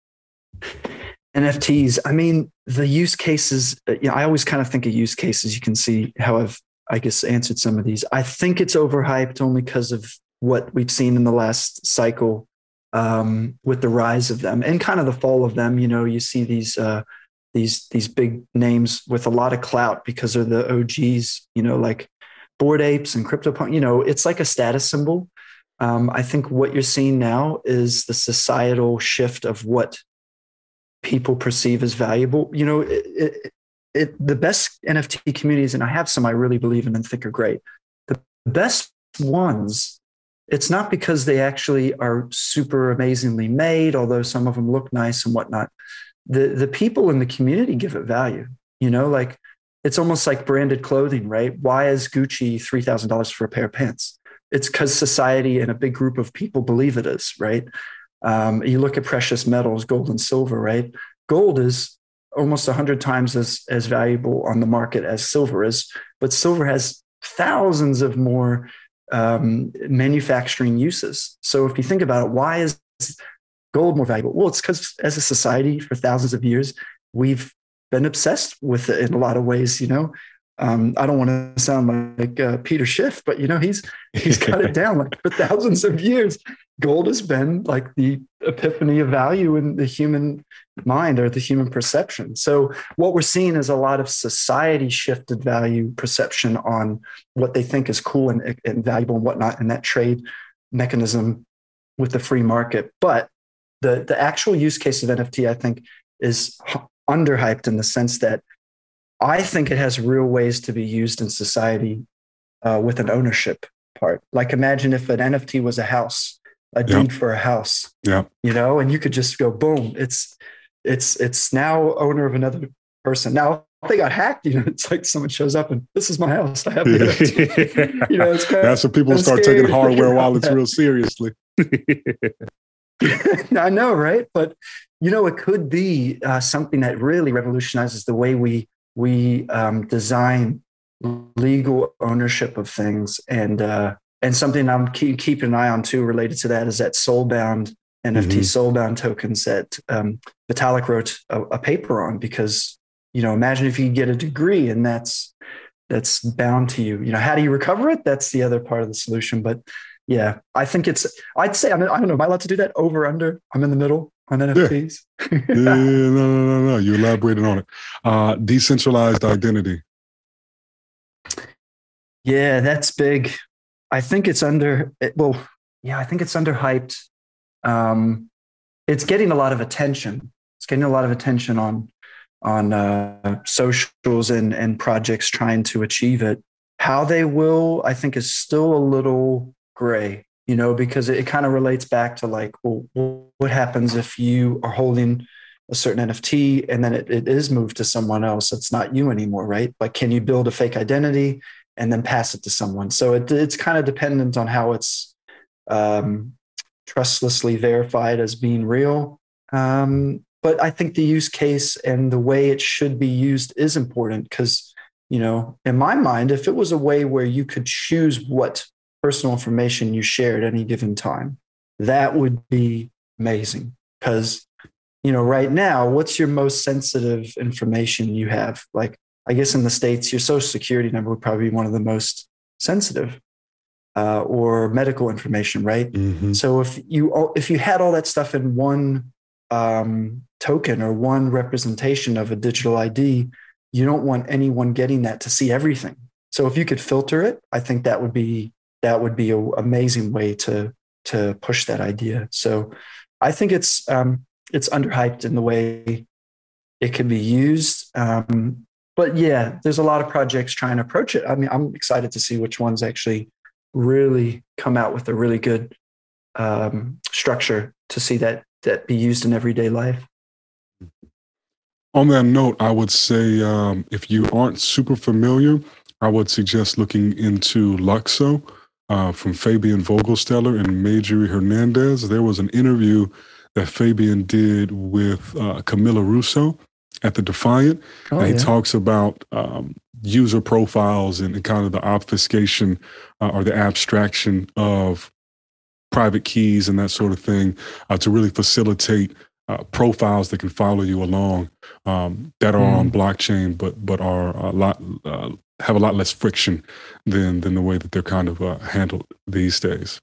NFTs. 1.36 1.98
I 2.04 2.12
mean, 2.12 2.52
the 2.66 2.86
use 2.86 3.16
cases. 3.16 3.80
Uh, 3.88 3.92
you 3.92 4.08
know, 4.08 4.14
I 4.14 4.24
always 4.24 4.44
kind 4.44 4.60
of 4.60 4.68
think 4.68 4.86
of 4.86 4.92
use 4.92 5.14
cases. 5.14 5.54
You 5.54 5.60
can 5.60 5.74
see 5.74 6.12
how 6.18 6.36
I've, 6.38 6.60
I 6.90 6.98
guess, 6.98 7.24
answered 7.24 7.58
some 7.58 7.78
of 7.78 7.84
these. 7.84 8.04
I 8.12 8.22
think 8.22 8.60
it's 8.60 8.76
overhyped 8.76 9.40
only 9.40 9.62
because 9.62 9.92
of 9.92 10.12
what 10.40 10.74
we've 10.74 10.90
seen 10.90 11.16
in 11.16 11.24
the 11.24 11.32
last 11.32 11.86
cycle 11.86 12.46
um, 12.92 13.58
with 13.64 13.80
the 13.80 13.88
rise 13.88 14.30
of 14.30 14.40
them 14.40 14.62
and 14.62 14.80
kind 14.80 15.00
of 15.00 15.06
the 15.06 15.12
fall 15.12 15.44
of 15.44 15.54
them. 15.54 15.78
You 15.78 15.88
know, 15.88 16.04
you 16.04 16.20
see 16.20 16.44
these 16.44 16.76
uh, 16.78 17.02
these 17.54 17.88
these 17.88 18.08
big 18.08 18.42
names 18.54 19.02
with 19.08 19.26
a 19.26 19.30
lot 19.30 19.52
of 19.52 19.60
clout 19.60 20.04
because 20.04 20.34
they're 20.34 20.44
the 20.44 20.72
OGs. 20.72 21.48
You 21.54 21.62
know, 21.62 21.76
like 21.76 22.08
Bored 22.58 22.80
Apes 22.80 23.14
and 23.14 23.26
CryptoPunk. 23.26 23.74
You 23.74 23.80
know, 23.80 24.02
it's 24.02 24.24
like 24.24 24.40
a 24.40 24.44
status 24.44 24.88
symbol. 24.88 25.28
Um, 25.80 26.10
I 26.10 26.22
think 26.22 26.50
what 26.50 26.72
you're 26.72 26.82
seeing 26.82 27.18
now 27.18 27.60
is 27.64 28.04
the 28.04 28.14
societal 28.14 28.98
shift 29.00 29.44
of 29.44 29.64
what 29.64 29.98
people 31.02 31.34
perceive 31.34 31.82
as 31.82 31.94
valuable. 31.94 32.50
You 32.52 32.64
know, 32.64 32.80
it, 32.82 33.04
it, 33.06 33.52
it, 33.94 34.26
the 34.26 34.36
best 34.36 34.78
NFT 34.86 35.34
communities, 35.34 35.74
and 35.74 35.82
I 35.82 35.88
have 35.88 36.08
some 36.08 36.24
I 36.24 36.30
really 36.30 36.58
believe 36.58 36.86
in 36.86 36.94
and 36.94 37.04
think 37.04 37.26
are 37.26 37.30
great. 37.30 37.60
The 38.06 38.20
best 38.46 38.92
ones, 39.18 40.00
it's 40.52 40.70
not 40.70 40.90
because 40.90 41.24
they 41.24 41.40
actually 41.40 41.94
are 41.94 42.28
super 42.30 42.92
amazingly 42.92 43.48
made, 43.48 43.96
although 43.96 44.22
some 44.22 44.46
of 44.46 44.54
them 44.54 44.70
look 44.70 44.92
nice 44.92 45.26
and 45.26 45.34
whatnot. 45.34 45.70
The 46.26 46.48
the 46.48 46.68
people 46.68 47.10
in 47.10 47.18
the 47.18 47.26
community 47.26 47.74
give 47.74 47.96
it 47.96 48.04
value. 48.04 48.46
You 48.78 48.90
know, 48.90 49.08
like 49.08 49.36
it's 49.82 49.98
almost 49.98 50.26
like 50.28 50.46
branded 50.46 50.82
clothing, 50.82 51.28
right? 51.28 51.58
Why 51.58 51.88
is 51.88 52.08
Gucci 52.08 52.62
three 52.62 52.82
thousand 52.82 53.08
dollars 53.08 53.30
for 53.30 53.44
a 53.44 53.48
pair 53.48 53.64
of 53.64 53.72
pants? 53.72 54.20
it's 54.52 54.68
because 54.68 54.94
society 54.94 55.58
and 55.60 55.70
a 55.70 55.74
big 55.74 55.94
group 55.94 56.18
of 56.18 56.32
people 56.32 56.60
believe 56.60 56.98
it 56.98 57.06
is, 57.06 57.32
right? 57.40 57.64
Um, 58.22 58.62
you 58.62 58.78
look 58.78 58.96
at 58.96 59.04
precious 59.04 59.46
metals, 59.46 59.84
gold 59.84 60.10
and 60.10 60.20
silver, 60.20 60.60
right? 60.60 60.94
Gold 61.26 61.58
is 61.58 61.98
almost 62.36 62.68
100 62.68 63.00
times 63.00 63.34
as, 63.34 63.62
as 63.68 63.86
valuable 63.86 64.42
on 64.44 64.60
the 64.60 64.66
market 64.66 65.04
as 65.04 65.28
silver 65.28 65.64
is, 65.64 65.90
but 66.20 66.32
silver 66.32 66.66
has 66.66 67.02
thousands 67.24 68.02
of 68.02 68.16
more 68.16 68.68
um, 69.12 69.72
manufacturing 69.88 70.78
uses. 70.78 71.36
So 71.42 71.66
if 71.66 71.76
you 71.76 71.84
think 71.84 72.02
about 72.02 72.26
it, 72.26 72.30
why 72.30 72.58
is 72.58 72.80
gold 73.72 73.96
more 73.96 74.06
valuable? 74.06 74.32
Well, 74.32 74.48
it's 74.48 74.60
because 74.60 74.94
as 75.00 75.16
a 75.16 75.20
society 75.20 75.78
for 75.78 75.94
thousands 75.94 76.34
of 76.34 76.44
years, 76.44 76.74
we've 77.12 77.54
been 77.90 78.06
obsessed 78.06 78.56
with 78.62 78.88
it 78.88 79.00
in 79.00 79.14
a 79.14 79.18
lot 79.18 79.36
of 79.36 79.44
ways. 79.44 79.80
You 79.80 79.86
know, 79.86 80.12
um, 80.58 80.94
I 80.96 81.06
don't 81.06 81.18
want 81.18 81.56
to 81.56 81.62
sound 81.62 82.18
like 82.18 82.40
uh, 82.40 82.56
Peter 82.58 82.86
Schiff, 82.86 83.22
but 83.24 83.38
you 83.38 83.46
know 83.46 83.58
he's 83.58 83.82
he's 84.14 84.38
cut 84.38 84.64
it 84.64 84.74
down 84.82 84.98
like 84.98 85.20
for 85.20 85.30
thousands 85.30 85.84
of 85.84 86.00
years. 86.00 86.38
Gold 86.82 87.06
has 87.06 87.22
been 87.22 87.62
like 87.62 87.94
the 87.94 88.20
epiphany 88.42 88.98
of 88.98 89.08
value 89.08 89.56
in 89.56 89.76
the 89.76 89.86
human 89.86 90.44
mind 90.84 91.18
or 91.18 91.30
the 91.30 91.40
human 91.40 91.70
perception. 91.70 92.36
So 92.36 92.72
what 92.96 93.14
we're 93.14 93.22
seeing 93.22 93.56
is 93.56 93.68
a 93.68 93.76
lot 93.76 94.00
of 94.00 94.08
society 94.08 94.88
shifted 94.88 95.42
value 95.42 95.92
perception 95.92 96.56
on 96.58 97.00
what 97.34 97.54
they 97.54 97.62
think 97.62 97.88
is 97.88 98.00
cool 98.00 98.28
and, 98.28 98.58
and 98.64 98.84
valuable 98.84 99.14
and 99.14 99.24
whatnot, 99.24 99.60
and 99.60 99.70
that 99.70 99.82
trade 99.82 100.22
mechanism 100.72 101.46
with 101.98 102.12
the 102.12 102.18
free 102.18 102.42
market. 102.42 102.92
But 103.00 103.28
the 103.80 104.04
the 104.06 104.20
actual 104.20 104.56
use 104.56 104.76
case 104.76 105.02
of 105.02 105.08
NFT, 105.08 105.48
I 105.48 105.54
think, 105.54 105.84
is 106.20 106.58
underhyped 107.08 107.68
in 107.68 107.76
the 107.76 107.84
sense 107.84 108.18
that 108.18 108.42
I 109.20 109.42
think 109.42 109.70
it 109.70 109.78
has 109.78 110.00
real 110.00 110.24
ways 110.26 110.60
to 110.62 110.72
be 110.72 110.84
used 110.84 111.20
in 111.20 111.30
society 111.30 112.04
uh, 112.62 112.80
with 112.82 112.98
an 112.98 113.08
ownership 113.08 113.66
part. 113.98 114.20
Like 114.32 114.52
imagine 114.52 114.92
if 114.92 115.08
an 115.08 115.20
NFT 115.20 115.62
was 115.62 115.78
a 115.78 115.84
house, 115.84 116.40
a 116.74 116.84
deed 116.84 117.12
for 117.12 117.32
a 117.32 117.38
house. 117.38 117.92
Yeah. 118.06 118.24
You 118.42 118.52
know, 118.52 118.78
and 118.78 118.90
you 118.90 118.98
could 118.98 119.12
just 119.12 119.38
go 119.38 119.50
boom. 119.50 119.94
It's 119.96 120.36
it's 120.84 121.16
it's 121.16 121.52
now 121.52 121.94
owner 121.94 122.26
of 122.26 122.34
another 122.34 122.70
person. 123.04 123.34
Now 123.34 123.64
they 123.88 123.96
got 123.96 124.12
hacked, 124.12 124.46
you 124.46 124.54
know, 124.54 124.64
it's 124.66 124.90
like 124.90 125.04
someone 125.04 125.28
shows 125.28 125.54
up 125.54 125.70
and 125.70 125.86
this 125.94 126.10
is 126.10 126.18
my 126.18 126.28
house. 126.28 126.66
I 126.66 126.72
have 126.72 126.84
the 126.86 128.06
you 128.10 128.18
know, 128.18 128.32
it's 128.32 128.44
kind 128.44 128.64
that's 128.64 128.84
when 128.84 128.92
people 128.92 129.18
start 129.18 129.42
taking 129.42 129.68
hardware 129.68 130.14
wallets 130.14 130.48
real 130.50 130.66
seriously. 130.66 131.32
I 133.02 133.68
know, 133.70 133.92
right? 133.92 134.26
But 134.32 134.54
you 135.00 135.10
know, 135.10 135.26
it 135.26 135.36
could 135.36 135.68
be 135.68 136.20
uh, 136.24 136.40
something 136.40 136.80
that 136.80 137.00
really 137.00 137.32
revolutionizes 137.32 138.04
the 138.04 138.14
way 138.14 138.34
we 138.34 138.68
we 138.94 139.48
um, 139.48 139.86
design 139.86 140.62
legal 141.36 141.94
ownership 142.00 142.56
of 142.56 142.68
things 142.68 143.20
and 143.28 143.60
uh, 143.60 143.96
and 144.22 144.34
something 144.36 144.68
I'm 144.68 144.88
keep, 144.88 145.18
keeping 145.18 145.50
an 145.50 145.54
eye 145.54 145.68
on 145.68 145.82
too 145.82 146.04
related 146.04 146.38
to 146.38 146.48
that 146.48 146.66
is 146.66 146.78
that 146.78 146.94
soulbound 146.94 147.74
NFT 148.06 148.24
mm-hmm. 148.24 148.40
soulbound 148.40 148.96
tokens 148.96 149.44
that 149.44 149.78
um, 149.88 150.20
Vitalik 150.50 150.88
wrote 150.88 151.18
a, 151.28 151.42
a, 151.42 151.58
paper 151.58 152.02
on 152.02 152.18
because 152.18 152.78
you 153.12 153.22
know 153.22 153.32
imagine 153.32 153.66
if 153.66 153.78
you 153.78 153.88
get 153.90 154.08
a 154.08 154.16
degree 154.16 154.68
and 154.70 154.84
that's 154.84 155.34
that's 155.88 156.20
bound 156.20 156.68
to 156.70 156.82
you 156.82 157.00
you 157.02 157.12
know 157.12 157.18
how 157.18 157.36
do 157.36 157.42
you 157.42 157.50
recover 157.50 157.90
it 157.90 158.04
that's 158.04 158.30
the 158.30 158.42
other 158.42 158.58
part 158.58 158.82
of 158.82 158.88
the 158.88 158.94
solution 158.94 159.42
but 159.42 159.60
yeah 160.08 160.38
I 160.54 160.64
think 160.64 160.88
it's 160.88 161.06
I'd 161.36 161.54
say 161.54 161.70
I, 161.70 161.76
mean, 161.76 161.88
I 161.88 161.98
don't 161.98 162.08
know 162.08 162.14
am 162.14 162.20
I 162.20 162.24
allowed 162.24 162.40
to 162.40 162.48
do 162.48 162.56
that 162.56 162.72
over 162.74 163.06
under 163.06 163.40
I'm 163.54 163.62
in 163.62 163.70
the 163.70 163.76
middle 163.76 164.12
on 164.28 164.40
NFTs? 164.40 165.00
Yeah. 165.30 165.38
yeah, 165.48 165.54
no, 165.54 166.10
no, 166.10 166.44
no, 166.46 166.62
no. 166.62 166.76
You 166.78 166.94
elaborated 166.94 167.44
on 167.44 167.58
it. 167.58 167.66
Uh, 168.02 168.34
decentralized 168.36 169.24
identity. 169.24 169.82
Yeah, 172.24 172.60
that's 172.60 172.90
big. 172.92 173.32
I 173.92 174.00
think 174.00 174.26
it's 174.26 174.42
under. 174.42 174.92
Well, 175.14 175.36
yeah, 175.82 175.98
I 175.98 176.04
think 176.04 176.20
it's 176.20 176.34
underhyped. 176.34 176.98
Um, 177.62 178.30
it's 178.88 179.04
getting 179.04 179.30
a 179.30 179.36
lot 179.36 179.52
of 179.52 179.60
attention. 179.60 180.32
It's 180.58 180.66
getting 180.66 180.82
a 180.82 180.88
lot 180.88 181.04
of 181.04 181.12
attention 181.12 181.58
on 181.58 181.88
on 182.42 182.72
uh, 182.72 183.42
socials 183.44 184.30
and 184.30 184.52
and 184.52 184.78
projects 184.80 185.28
trying 185.28 185.62
to 185.64 185.84
achieve 185.84 186.22
it. 186.22 186.42
How 186.80 187.04
they 187.04 187.24
will, 187.24 187.82
I 187.84 187.94
think, 187.94 188.16
is 188.16 188.34
still 188.34 188.74
a 188.74 188.82
little 188.82 189.54
gray 189.76 190.24
you 190.46 190.56
know, 190.56 190.74
because 190.74 191.08
it, 191.08 191.18
it 191.18 191.26
kind 191.26 191.46
of 191.46 191.52
relates 191.52 191.84
back 191.84 192.16
to 192.16 192.26
like, 192.26 192.54
well, 192.62 192.84
what 193.38 193.50
happens 193.50 193.94
if 193.94 194.18
you 194.18 194.60
are 194.62 194.70
holding 194.70 195.26
a 195.70 195.74
certain 195.74 196.08
NFT 196.08 196.66
and 196.68 196.84
then 196.84 196.92
it, 196.94 197.10
it 197.10 197.28
is 197.28 197.50
moved 197.50 197.76
to 197.78 197.84
someone 197.84 198.24
else? 198.24 198.52
It's 198.52 198.72
not 198.72 198.94
you 198.94 199.10
anymore, 199.10 199.46
right? 199.46 199.74
Like, 199.80 199.94
can 199.94 200.10
you 200.10 200.20
build 200.20 200.48
a 200.48 200.50
fake 200.50 200.76
identity 200.76 201.40
and 201.76 201.92
then 201.92 202.02
pass 202.02 202.34
it 202.34 202.42
to 202.44 202.50
someone? 202.50 202.90
So 202.90 203.14
it, 203.14 203.30
it's 203.30 203.56
kind 203.56 203.78
of 203.78 203.84
dependent 203.84 204.36
on 204.36 204.46
how 204.46 204.72
it's 204.72 205.14
um, 205.68 206.34
trustlessly 206.86 207.56
verified 207.56 208.20
as 208.20 208.34
being 208.34 208.64
real. 208.64 209.20
Um, 209.52 210.24
but 210.42 210.60
I 210.60 210.70
think 210.70 210.94
the 210.94 211.04
use 211.04 211.28
case 211.28 211.76
and 211.76 212.12
the 212.12 212.18
way 212.18 212.50
it 212.50 212.60
should 212.60 212.98
be 212.98 213.06
used 213.06 213.52
is 213.56 213.76
important 213.76 214.28
because, 214.28 214.74
you 215.08 215.20
know, 215.20 215.58
in 215.64 215.78
my 215.78 215.94
mind, 215.94 216.30
if 216.30 216.48
it 216.48 216.54
was 216.56 216.72
a 216.72 216.78
way 216.78 217.04
where 217.04 217.24
you 217.24 217.44
could 217.44 217.66
choose 217.66 218.20
what 218.20 218.66
personal 219.02 219.34
information 219.34 219.94
you 219.94 220.02
share 220.02 220.36
at 220.36 220.44
any 220.44 220.64
given 220.64 220.94
time. 220.94 221.38
That 221.78 222.14
would 222.14 222.48
be 222.48 222.90
amazing 223.18 223.74
because, 223.98 224.46
you 225.02 225.10
know, 225.10 225.22
right 225.22 225.50
now, 225.50 225.88
what's 225.88 226.18
your 226.18 226.28
most 226.28 226.62
sensitive 226.62 227.34
information 227.36 228.14
you 228.14 228.28
have? 228.28 228.64
Like, 228.72 228.96
I 229.28 229.34
guess 229.34 229.54
in 229.54 229.64
the 229.64 229.70
States, 229.70 230.12
your 230.12 230.20
social 230.20 230.48
security 230.48 230.90
number 230.90 231.10
would 231.10 231.20
probably 231.20 231.50
be 231.50 231.54
one 231.54 231.66
of 231.66 231.72
the 231.72 231.80
most 231.80 232.28
sensitive. 232.58 233.20
Uh, 233.94 234.22
or 234.22 234.70
medical 234.70 235.10
information, 235.10 235.62
right? 235.64 235.92
Mm-hmm. 235.92 236.32
So 236.32 236.62
if 236.62 236.80
you 236.88 237.30
if 237.36 237.50
you 237.50 237.58
had 237.58 237.82
all 237.82 237.92
that 237.92 238.06
stuff 238.06 238.34
in 238.34 238.54
one 238.54 239.12
um, 239.50 240.22
token 240.40 240.80
or 240.80 240.94
one 240.94 241.30
representation 241.30 242.16
of 242.16 242.32
a 242.32 242.36
digital 242.36 242.78
ID, 242.78 243.28
you 243.70 243.84
don't 243.84 244.04
want 244.04 244.26
anyone 244.30 244.72
getting 244.72 245.02
that 245.02 245.20
to 245.20 245.30
see 245.30 245.52
everything. 245.52 245.96
So 246.30 246.46
if 246.46 246.56
you 246.56 246.64
could 246.64 246.80
filter 246.80 247.22
it, 247.22 247.40
I 247.52 247.60
think 247.60 247.84
that 247.84 248.00
would 248.00 248.14
be 248.14 248.52
that 248.80 249.00
would 249.00 249.14
be 249.14 249.30
an 249.30 249.52
amazing 249.56 250.12
way 250.12 250.34
to 250.36 250.72
to 251.06 251.36
push 251.40 251.66
that 251.66 251.80
idea. 251.80 252.28
So 252.30 252.72
I 253.20 253.32
think 253.32 253.52
it's 253.52 253.88
um, 253.88 254.24
it's 254.52 254.68
underhyped 254.70 255.24
in 255.24 255.34
the 255.34 255.42
way 255.42 256.06
it 256.80 256.92
can 256.92 257.08
be 257.08 257.18
used. 257.18 257.90
Um, 257.94 258.66
but 259.02 259.16
yeah, 259.16 259.58
there's 259.64 259.78
a 259.78 259.82
lot 259.82 260.00
of 260.00 260.08
projects 260.08 260.52
trying 260.52 260.76
to 260.76 260.82
approach 260.82 261.16
it. 261.16 261.24
I 261.26 261.34
mean, 261.34 261.48
I'm 261.50 261.74
excited 261.74 262.12
to 262.12 262.20
see 262.20 262.36
which 262.36 262.60
ones 262.60 262.84
actually 262.84 263.28
really 263.74 264.44
come 264.56 264.76
out 264.76 264.94
with 264.94 265.08
a 265.08 265.14
really 265.14 265.40
good 265.40 265.74
um, 266.36 267.00
structure 267.10 267.74
to 267.88 267.98
see 267.98 268.16
that 268.18 268.44
that 268.62 268.86
be 268.86 268.94
used 268.94 269.24
in 269.24 269.32
everyday 269.32 269.68
life. 269.68 270.06
On 271.94 272.06
that 272.08 272.22
note, 272.22 272.54
I 272.60 272.70
would 272.70 272.92
say 272.92 273.42
um, 273.42 273.84
if 273.90 274.08
you 274.08 274.24
aren't 274.32 274.60
super 274.60 274.94
familiar, 274.94 275.58
I 276.00 276.06
would 276.06 276.30
suggest 276.30 276.78
looking 276.78 277.18
into 277.18 277.76
LUKSO 277.78 278.40
uh, 278.88 279.10
from 279.10 279.34
Fabian 279.34 279.82
Vogelsteller 279.82 280.60
and 280.60 280.80
Marjorie 280.80 281.26
Hernandez. 281.26 282.08
There 282.08 282.22
was 282.22 282.38
an 282.38 282.50
interview 282.50 283.08
that 283.56 283.66
Fabian 283.66 284.22
did 284.22 284.70
with 284.70 285.34
uh, 285.34 285.62
Camila 285.62 286.06
Russo 286.06 286.56
at 287.02 287.14
the 287.14 287.22
Defiant. 287.22 287.82
Oh, 288.10 288.18
and 288.18 288.28
he 288.28 288.32
yeah. 288.34 288.38
talks 288.38 288.74
about 288.74 289.24
um, 289.32 289.74
user 290.02 290.40
profiles 290.40 291.20
and, 291.20 291.34
and, 291.34 291.44
kind 291.44 291.64
of 291.64 291.72
the 291.72 291.84
obfuscation 291.84 292.78
uh, 293.20 293.28
or 293.28 293.44
the 293.44 293.54
abstraction 293.54 294.48
of 294.56 295.12
private 295.90 296.24
keys 296.24 296.68
and 296.68 296.78
that 296.78 296.88
sort 296.88 297.12
of 297.12 297.20
thing 297.20 297.56
uh, 297.90 297.96
to 297.98 298.10
really 298.10 298.30
facilitate 298.30 299.14
uh, 299.48 299.62
profiles 299.64 300.30
that 300.30 300.40
can 300.40 300.48
follow 300.48 300.82
you 300.82 301.02
along 301.02 301.50
um, 301.84 302.32
that 302.40 302.54
are 302.54 302.60
mm. 302.60 302.76
on 302.78 302.90
blockchain, 302.90 303.56
but 303.56 303.84
but 303.84 304.00
are 304.00 304.36
a 304.36 304.50
lot 304.50 304.80
uh, 305.04 305.30
have 305.60 305.76
a 305.76 305.78
lot 305.78 305.94
less 305.94 306.12
friction 306.12 306.64
than 307.06 307.40
than 307.40 307.54
the 307.54 307.60
way 307.60 307.76
that 307.76 307.92
they're 307.92 308.02
kind 308.02 308.28
of 308.28 308.40
uh, 308.40 308.58
handled 308.58 309.06
these 309.26 309.60
days. 309.60 310.00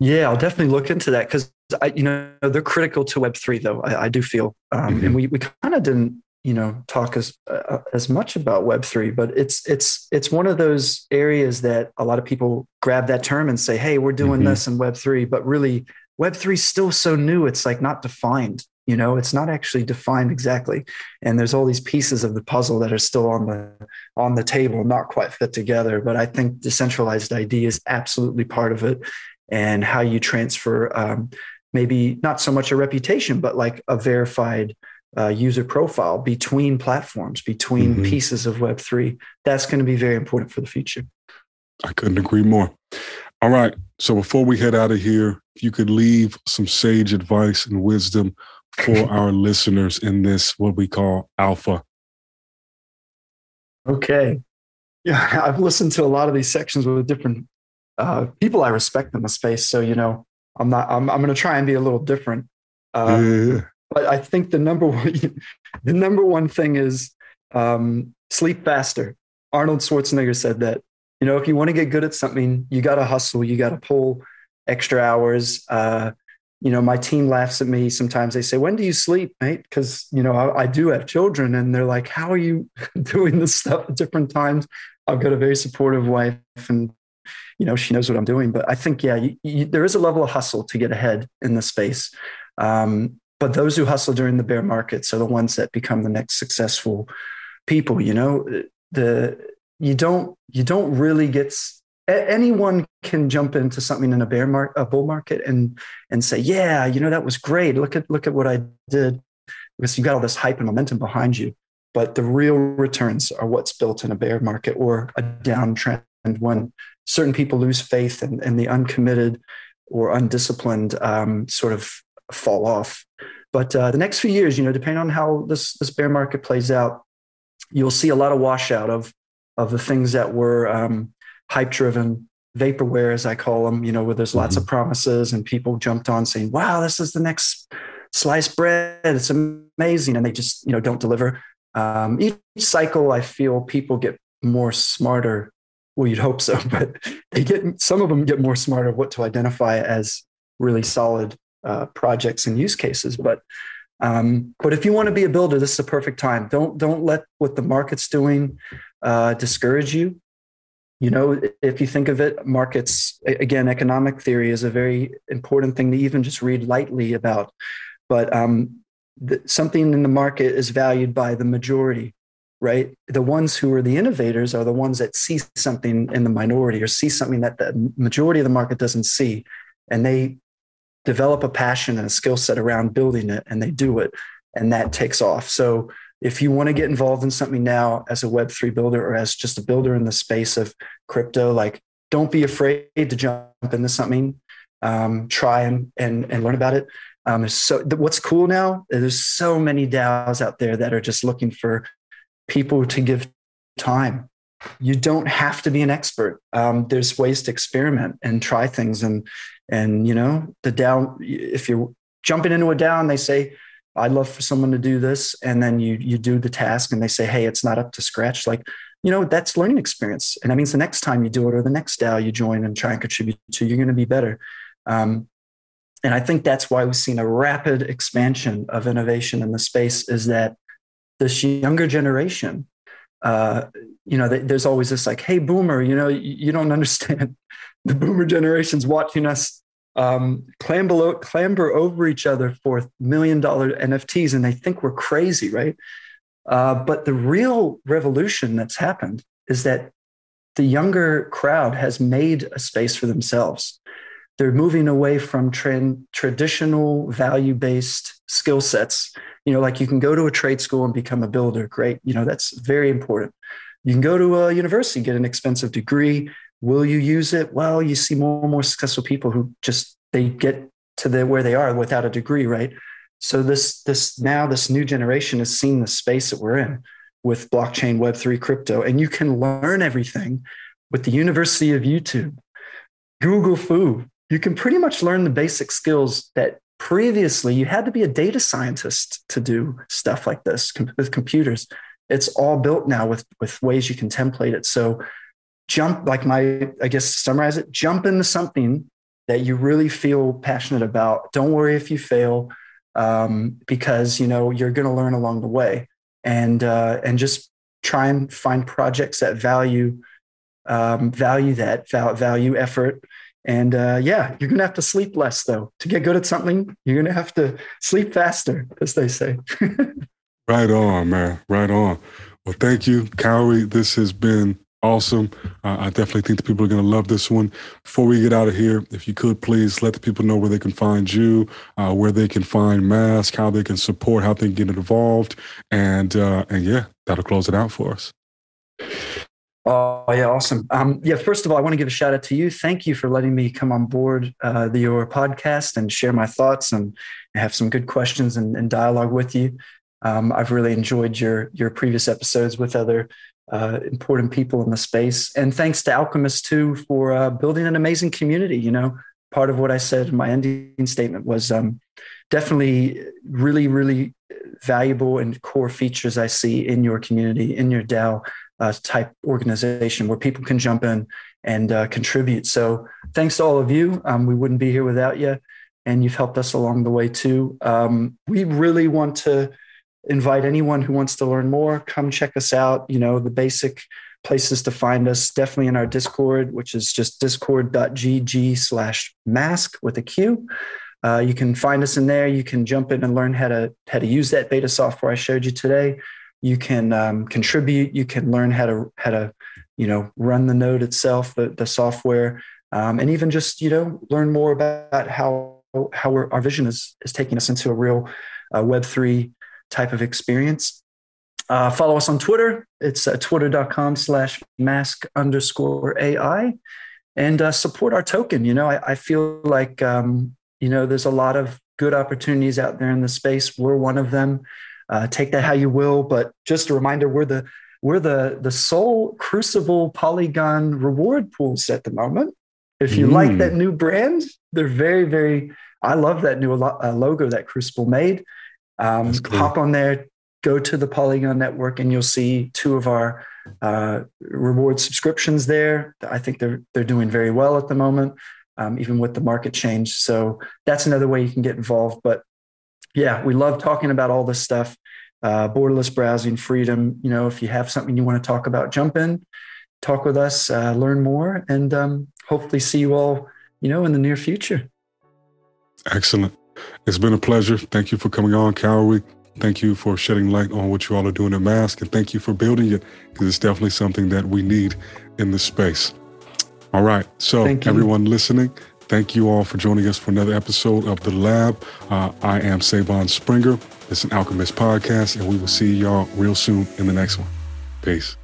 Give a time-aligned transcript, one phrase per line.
[0.00, 1.52] Yeah, I'll definitely look into that because
[1.94, 3.80] you know they're critical to Web three, though.
[3.82, 5.06] I, I do feel, um, mm-hmm.
[5.06, 8.84] and we we kind of didn't you know talk as uh, as much about web
[8.84, 13.06] 3 but it's it's it's one of those areas that a lot of people grab
[13.06, 14.48] that term and say hey we're doing mm-hmm.
[14.48, 15.86] this in web 3 but really
[16.18, 19.84] web 3 is still so new it's like not defined you know it's not actually
[19.84, 20.84] defined exactly
[21.22, 23.70] and there's all these pieces of the puzzle that are still on the
[24.16, 28.72] on the table not quite fit together but i think decentralized id is absolutely part
[28.72, 29.00] of it
[29.48, 31.30] and how you transfer um,
[31.72, 34.74] maybe not so much a reputation but like a verified
[35.16, 38.04] uh, user profile between platforms, between mm-hmm.
[38.04, 39.18] pieces of Web3.
[39.44, 41.04] That's going to be very important for the future.
[41.84, 42.72] I couldn't agree more.
[43.42, 43.74] All right.
[43.98, 47.82] So before we head out of here, if you could leave some sage advice and
[47.82, 48.34] wisdom
[48.72, 51.82] for our listeners in this, what we call alpha.
[53.86, 54.40] Okay.
[55.04, 57.46] Yeah, I've listened to a lot of these sections with different
[57.98, 59.68] uh, people I respect in the space.
[59.68, 60.24] So, you know,
[60.58, 62.46] I'm not, I'm, I'm going to try and be a little different.
[62.94, 63.60] Uh, yeah.
[63.90, 65.12] But I think the number one,
[65.84, 67.12] the number one thing is
[67.54, 69.16] um, sleep faster.
[69.52, 70.82] Arnold Schwarzenegger said that.
[71.20, 73.44] You know, if you want to get good at something, you got to hustle.
[73.44, 74.22] You got to pull
[74.66, 75.64] extra hours.
[75.68, 76.12] Uh,
[76.60, 78.34] you know, my team laughs at me sometimes.
[78.34, 81.54] They say, "When do you sleep, mate?" Because you know, I, I, do have children,
[81.54, 82.68] and they're like, "How are you
[83.02, 84.66] doing this stuff at different times?"
[85.06, 86.38] I've got a very supportive wife,
[86.68, 86.92] and
[87.58, 88.52] you know, she knows what I'm doing.
[88.52, 91.28] But I think, yeah, you, you, there is a level of hustle to get ahead
[91.40, 92.14] in the space.
[92.58, 96.08] Um, but those who hustle during the bear markets are the ones that become the
[96.08, 97.08] next successful
[97.66, 98.00] people.
[98.00, 98.62] You know,
[98.92, 99.38] the
[99.80, 101.52] you don't you don't really get
[102.06, 105.78] anyone can jump into something in a bear market, a bull market, and
[106.10, 107.74] and say, yeah, you know, that was great.
[107.74, 109.20] Look at look at what I did,
[109.76, 111.54] because you got all this hype and momentum behind you.
[111.94, 116.72] But the real returns are what's built in a bear market or a downtrend when
[117.06, 119.40] certain people lose faith and, and the uncommitted
[119.86, 121.90] or undisciplined um, sort of
[122.30, 123.04] fall off.
[123.52, 126.42] But uh, the next few years, you know, depending on how this this bear market
[126.42, 127.02] plays out,
[127.70, 129.12] you'll see a lot of washout of
[129.58, 131.12] of the things that were um,
[131.50, 133.84] hype driven, vaporware as I call them.
[133.84, 134.38] You know, where there's mm-hmm.
[134.38, 134.70] lots of mm-hmm.
[134.70, 137.70] promises and people jumped on saying, "Wow, this is the next
[138.12, 139.00] sliced bread.
[139.04, 141.42] It's amazing," and they just you know don't deliver.
[141.74, 145.52] Um, each cycle, I feel people get more smarter.
[145.96, 146.96] Well, you'd hope so, but
[147.30, 150.22] they get some of them get more smart of what to identify as
[150.58, 153.16] really solid uh, projects and use cases.
[153.16, 153.40] But
[154.00, 156.48] um, but if you want to be a builder, this is a perfect time.
[156.48, 158.58] Don't don't let what the market's doing
[159.02, 160.20] uh, discourage you.
[160.98, 165.76] You know, if you think of it, markets again, economic theory is a very important
[165.76, 167.52] thing to even just read lightly about.
[168.08, 168.82] But um,
[169.20, 172.14] the, something in the market is valued by the majority,
[172.62, 172.96] right?
[173.08, 176.80] The ones who are the innovators are the ones that see something in the minority
[176.80, 179.44] or see something that the majority of the market doesn't see,
[179.90, 180.38] and they
[181.04, 184.14] develop a passion and a skill set around building it and they do it
[184.54, 185.48] and that takes off.
[185.48, 185.90] So
[186.20, 189.34] if you want to get involved in something now as a web3 builder or as
[189.34, 190.72] just a builder in the space of
[191.08, 191.82] crypto like
[192.12, 194.40] don't be afraid to jump into something.
[194.82, 196.86] Um, try and, and and learn about it.
[197.24, 201.52] Um, so what's cool now there's so many daos out there that are just looking
[201.52, 201.84] for
[202.52, 203.28] people to give
[203.78, 204.28] time
[204.78, 209.02] you don't have to be an expert um, there's ways to experiment and try things
[209.02, 209.26] and
[209.72, 211.92] and you know, the down, if you're
[212.22, 213.56] jumping into a DAO and they say,
[213.96, 217.02] I'd love for someone to do this, and then you you do the task and
[217.02, 218.62] they say, hey, it's not up to scratch, like,
[219.02, 220.36] you know, that's learning experience.
[220.42, 222.64] And that means the next time you do it or the next DAO you join
[222.64, 224.38] and try and contribute to, you're going to be better.
[224.86, 225.28] Um,
[226.04, 230.08] and I think that's why we've seen a rapid expansion of innovation in the space
[230.08, 230.56] is that
[231.22, 232.66] this younger generation,
[233.22, 233.66] uh,
[234.04, 237.36] you know, there's always this like, hey, boomer, you know, you, don't understand.
[237.84, 239.62] The boomer generation's watching us
[239.94, 245.50] um, clamber, clamber over each other for million dollar NFTs and they think we're crazy,
[245.50, 245.76] right?
[246.46, 249.92] Uh, but the real revolution that's happened is that
[250.56, 253.80] the younger crowd has made a space for themselves.
[254.38, 259.14] they're moving away from tra- traditional value based skill sets.
[259.44, 261.66] You know, like you can go to a trade school and become a builder.
[261.66, 261.98] Great.
[262.04, 263.34] You know, that's very important.
[263.84, 266.30] You can go to a university, get an expensive degree.
[266.60, 267.52] Will you use it?
[267.52, 270.68] Well, you see more and more successful people who just they get
[270.98, 272.72] to the where they are without a degree, right?
[273.18, 276.82] So this this now this new generation is seeing the space that we're in
[277.24, 280.44] with blockchain, Web3, crypto, and you can learn everything
[280.90, 282.36] with the University of YouTube,
[283.20, 284.06] Google Foo.
[284.28, 288.08] You can pretty much learn the basic skills that previously you had to be a
[288.08, 291.68] data scientist to do stuff like this with computers.
[292.08, 294.66] It's all built now with, with ways you can template it.
[294.66, 295.00] So
[295.68, 298.90] jump, like my, I guess, summarize it, jump into something
[299.28, 301.30] that you really feel passionate about.
[301.32, 302.50] Don't worry if you fail
[302.96, 305.88] um, because, you know, you're going to learn along the way
[306.24, 307.48] and uh, and just
[307.84, 310.02] try and find projects that value
[310.66, 313.04] um, value that value effort
[313.44, 316.76] and uh, yeah you're gonna have to sleep less though to get good at something
[316.84, 319.38] you're gonna have to sleep faster as they say
[320.48, 321.98] right on man right on
[322.44, 325.30] well thank you Kauri this has been Awesome.
[325.62, 327.52] Uh, I definitely think the people are going to love this one.
[327.84, 330.48] Before we get out of here, if you could please let the people know where
[330.48, 334.34] they can find you, uh, where they can find MASQ, how they can support, how
[334.34, 335.36] they can get involved,
[335.70, 338.12] and uh, and yeah, that'll close it out for us.
[339.64, 340.66] Oh yeah, awesome.
[340.70, 342.50] Um, yeah, first of all, I want to give a shout out to you.
[342.50, 346.26] Thank you for letting me come on board uh, the, your podcast and share my
[346.26, 346.96] thoughts and
[347.36, 349.56] have some good questions and, and dialogue with you.
[350.02, 353.08] Um, I've really enjoyed your your previous episodes with other
[353.52, 355.34] uh, important people in the space.
[355.36, 358.58] And thanks to Alchemist too for uh, building an amazing community.
[358.58, 358.98] You know,
[359.30, 361.80] part of what I said in my ending statement was um,
[362.30, 364.14] definitely really, really
[364.64, 368.22] valuable and core features I see in your community, in your DAO
[368.62, 371.06] uh, type organization where people can jump in
[371.42, 372.46] and uh, contribute.
[372.46, 374.00] So thanks to all of you.
[374.04, 375.38] Um, we wouldn't be here without you.
[375.84, 377.58] And you've helped us along the way too.
[377.60, 379.50] Um, we really want to
[380.04, 383.82] invite anyone who wants to learn more come check us out you know the basic
[384.24, 389.96] places to find us definitely in our discord which is just discord.gg slash mask with
[389.98, 390.46] a q
[391.04, 393.72] uh, you can find us in there you can jump in and learn how to
[393.86, 395.96] how to use that beta software i showed you today
[396.42, 399.32] you can um, contribute you can learn how to how to
[399.76, 404.00] you know run the node itself the, the software um, and even just you know
[404.10, 405.62] learn more about how
[405.92, 408.08] how our vision is is taking us into a real
[408.52, 409.32] uh, web3
[409.70, 410.82] type of experience.
[411.48, 412.66] Uh, follow us on Twitter.
[412.80, 416.54] It's uh, twitter.com slash mask underscore AI
[417.16, 418.44] and uh, support our token.
[418.44, 422.58] You know, I, I feel like, um, you know, there's a lot of good opportunities
[422.58, 423.58] out there in the space.
[423.58, 424.42] We're one of them.
[424.92, 427.46] Uh, take that how you will, but just a reminder, we're the
[427.80, 432.34] we're the the sole Crucible Polygon reward pools at the moment.
[432.78, 433.12] If you mm.
[433.12, 434.22] like that new brand,
[434.52, 435.52] they're very very.
[435.80, 438.22] I love that new uh, logo that Crucible made.
[438.78, 439.38] Um, cool.
[439.38, 440.08] Hop on there,
[440.42, 443.24] go to the Polygon network, and you'll see two of our
[443.62, 445.96] uh, reward subscriptions there.
[446.02, 448.12] I think they're they're doing very well at the moment,
[448.58, 449.94] um, even with the market change.
[449.94, 452.00] So that's another way you can get involved.
[452.04, 452.24] But
[452.94, 454.76] yeah, we love talking about all this stuff.
[455.22, 456.98] Uh, borderless browsing, freedom.
[457.02, 459.24] You know, if you have something you want to talk about, jump in,
[459.80, 463.28] talk with us, uh, learn more, and um, hopefully see you all.
[463.60, 464.68] You know, in the near future.
[465.86, 466.36] Excellent.
[466.86, 467.56] It's been a pleasure.
[467.56, 469.02] Thank you for coming on, Kauri.
[469.38, 472.12] Thank you for shedding light on what you all are doing at MASQ, and thank
[472.12, 472.82] you for building it
[473.12, 474.74] because it's definitely something that we need
[475.18, 475.94] in this space.
[476.74, 477.06] All right.
[477.18, 478.50] So, everyone listening,
[478.92, 481.64] thank you all for joining us for another episode of The Lab.
[481.88, 483.58] Uh, I am Sae'von Springer.
[483.88, 487.28] It's an Alchemist podcast, and we will see y'all real soon in the next one.
[487.80, 488.18] Peace.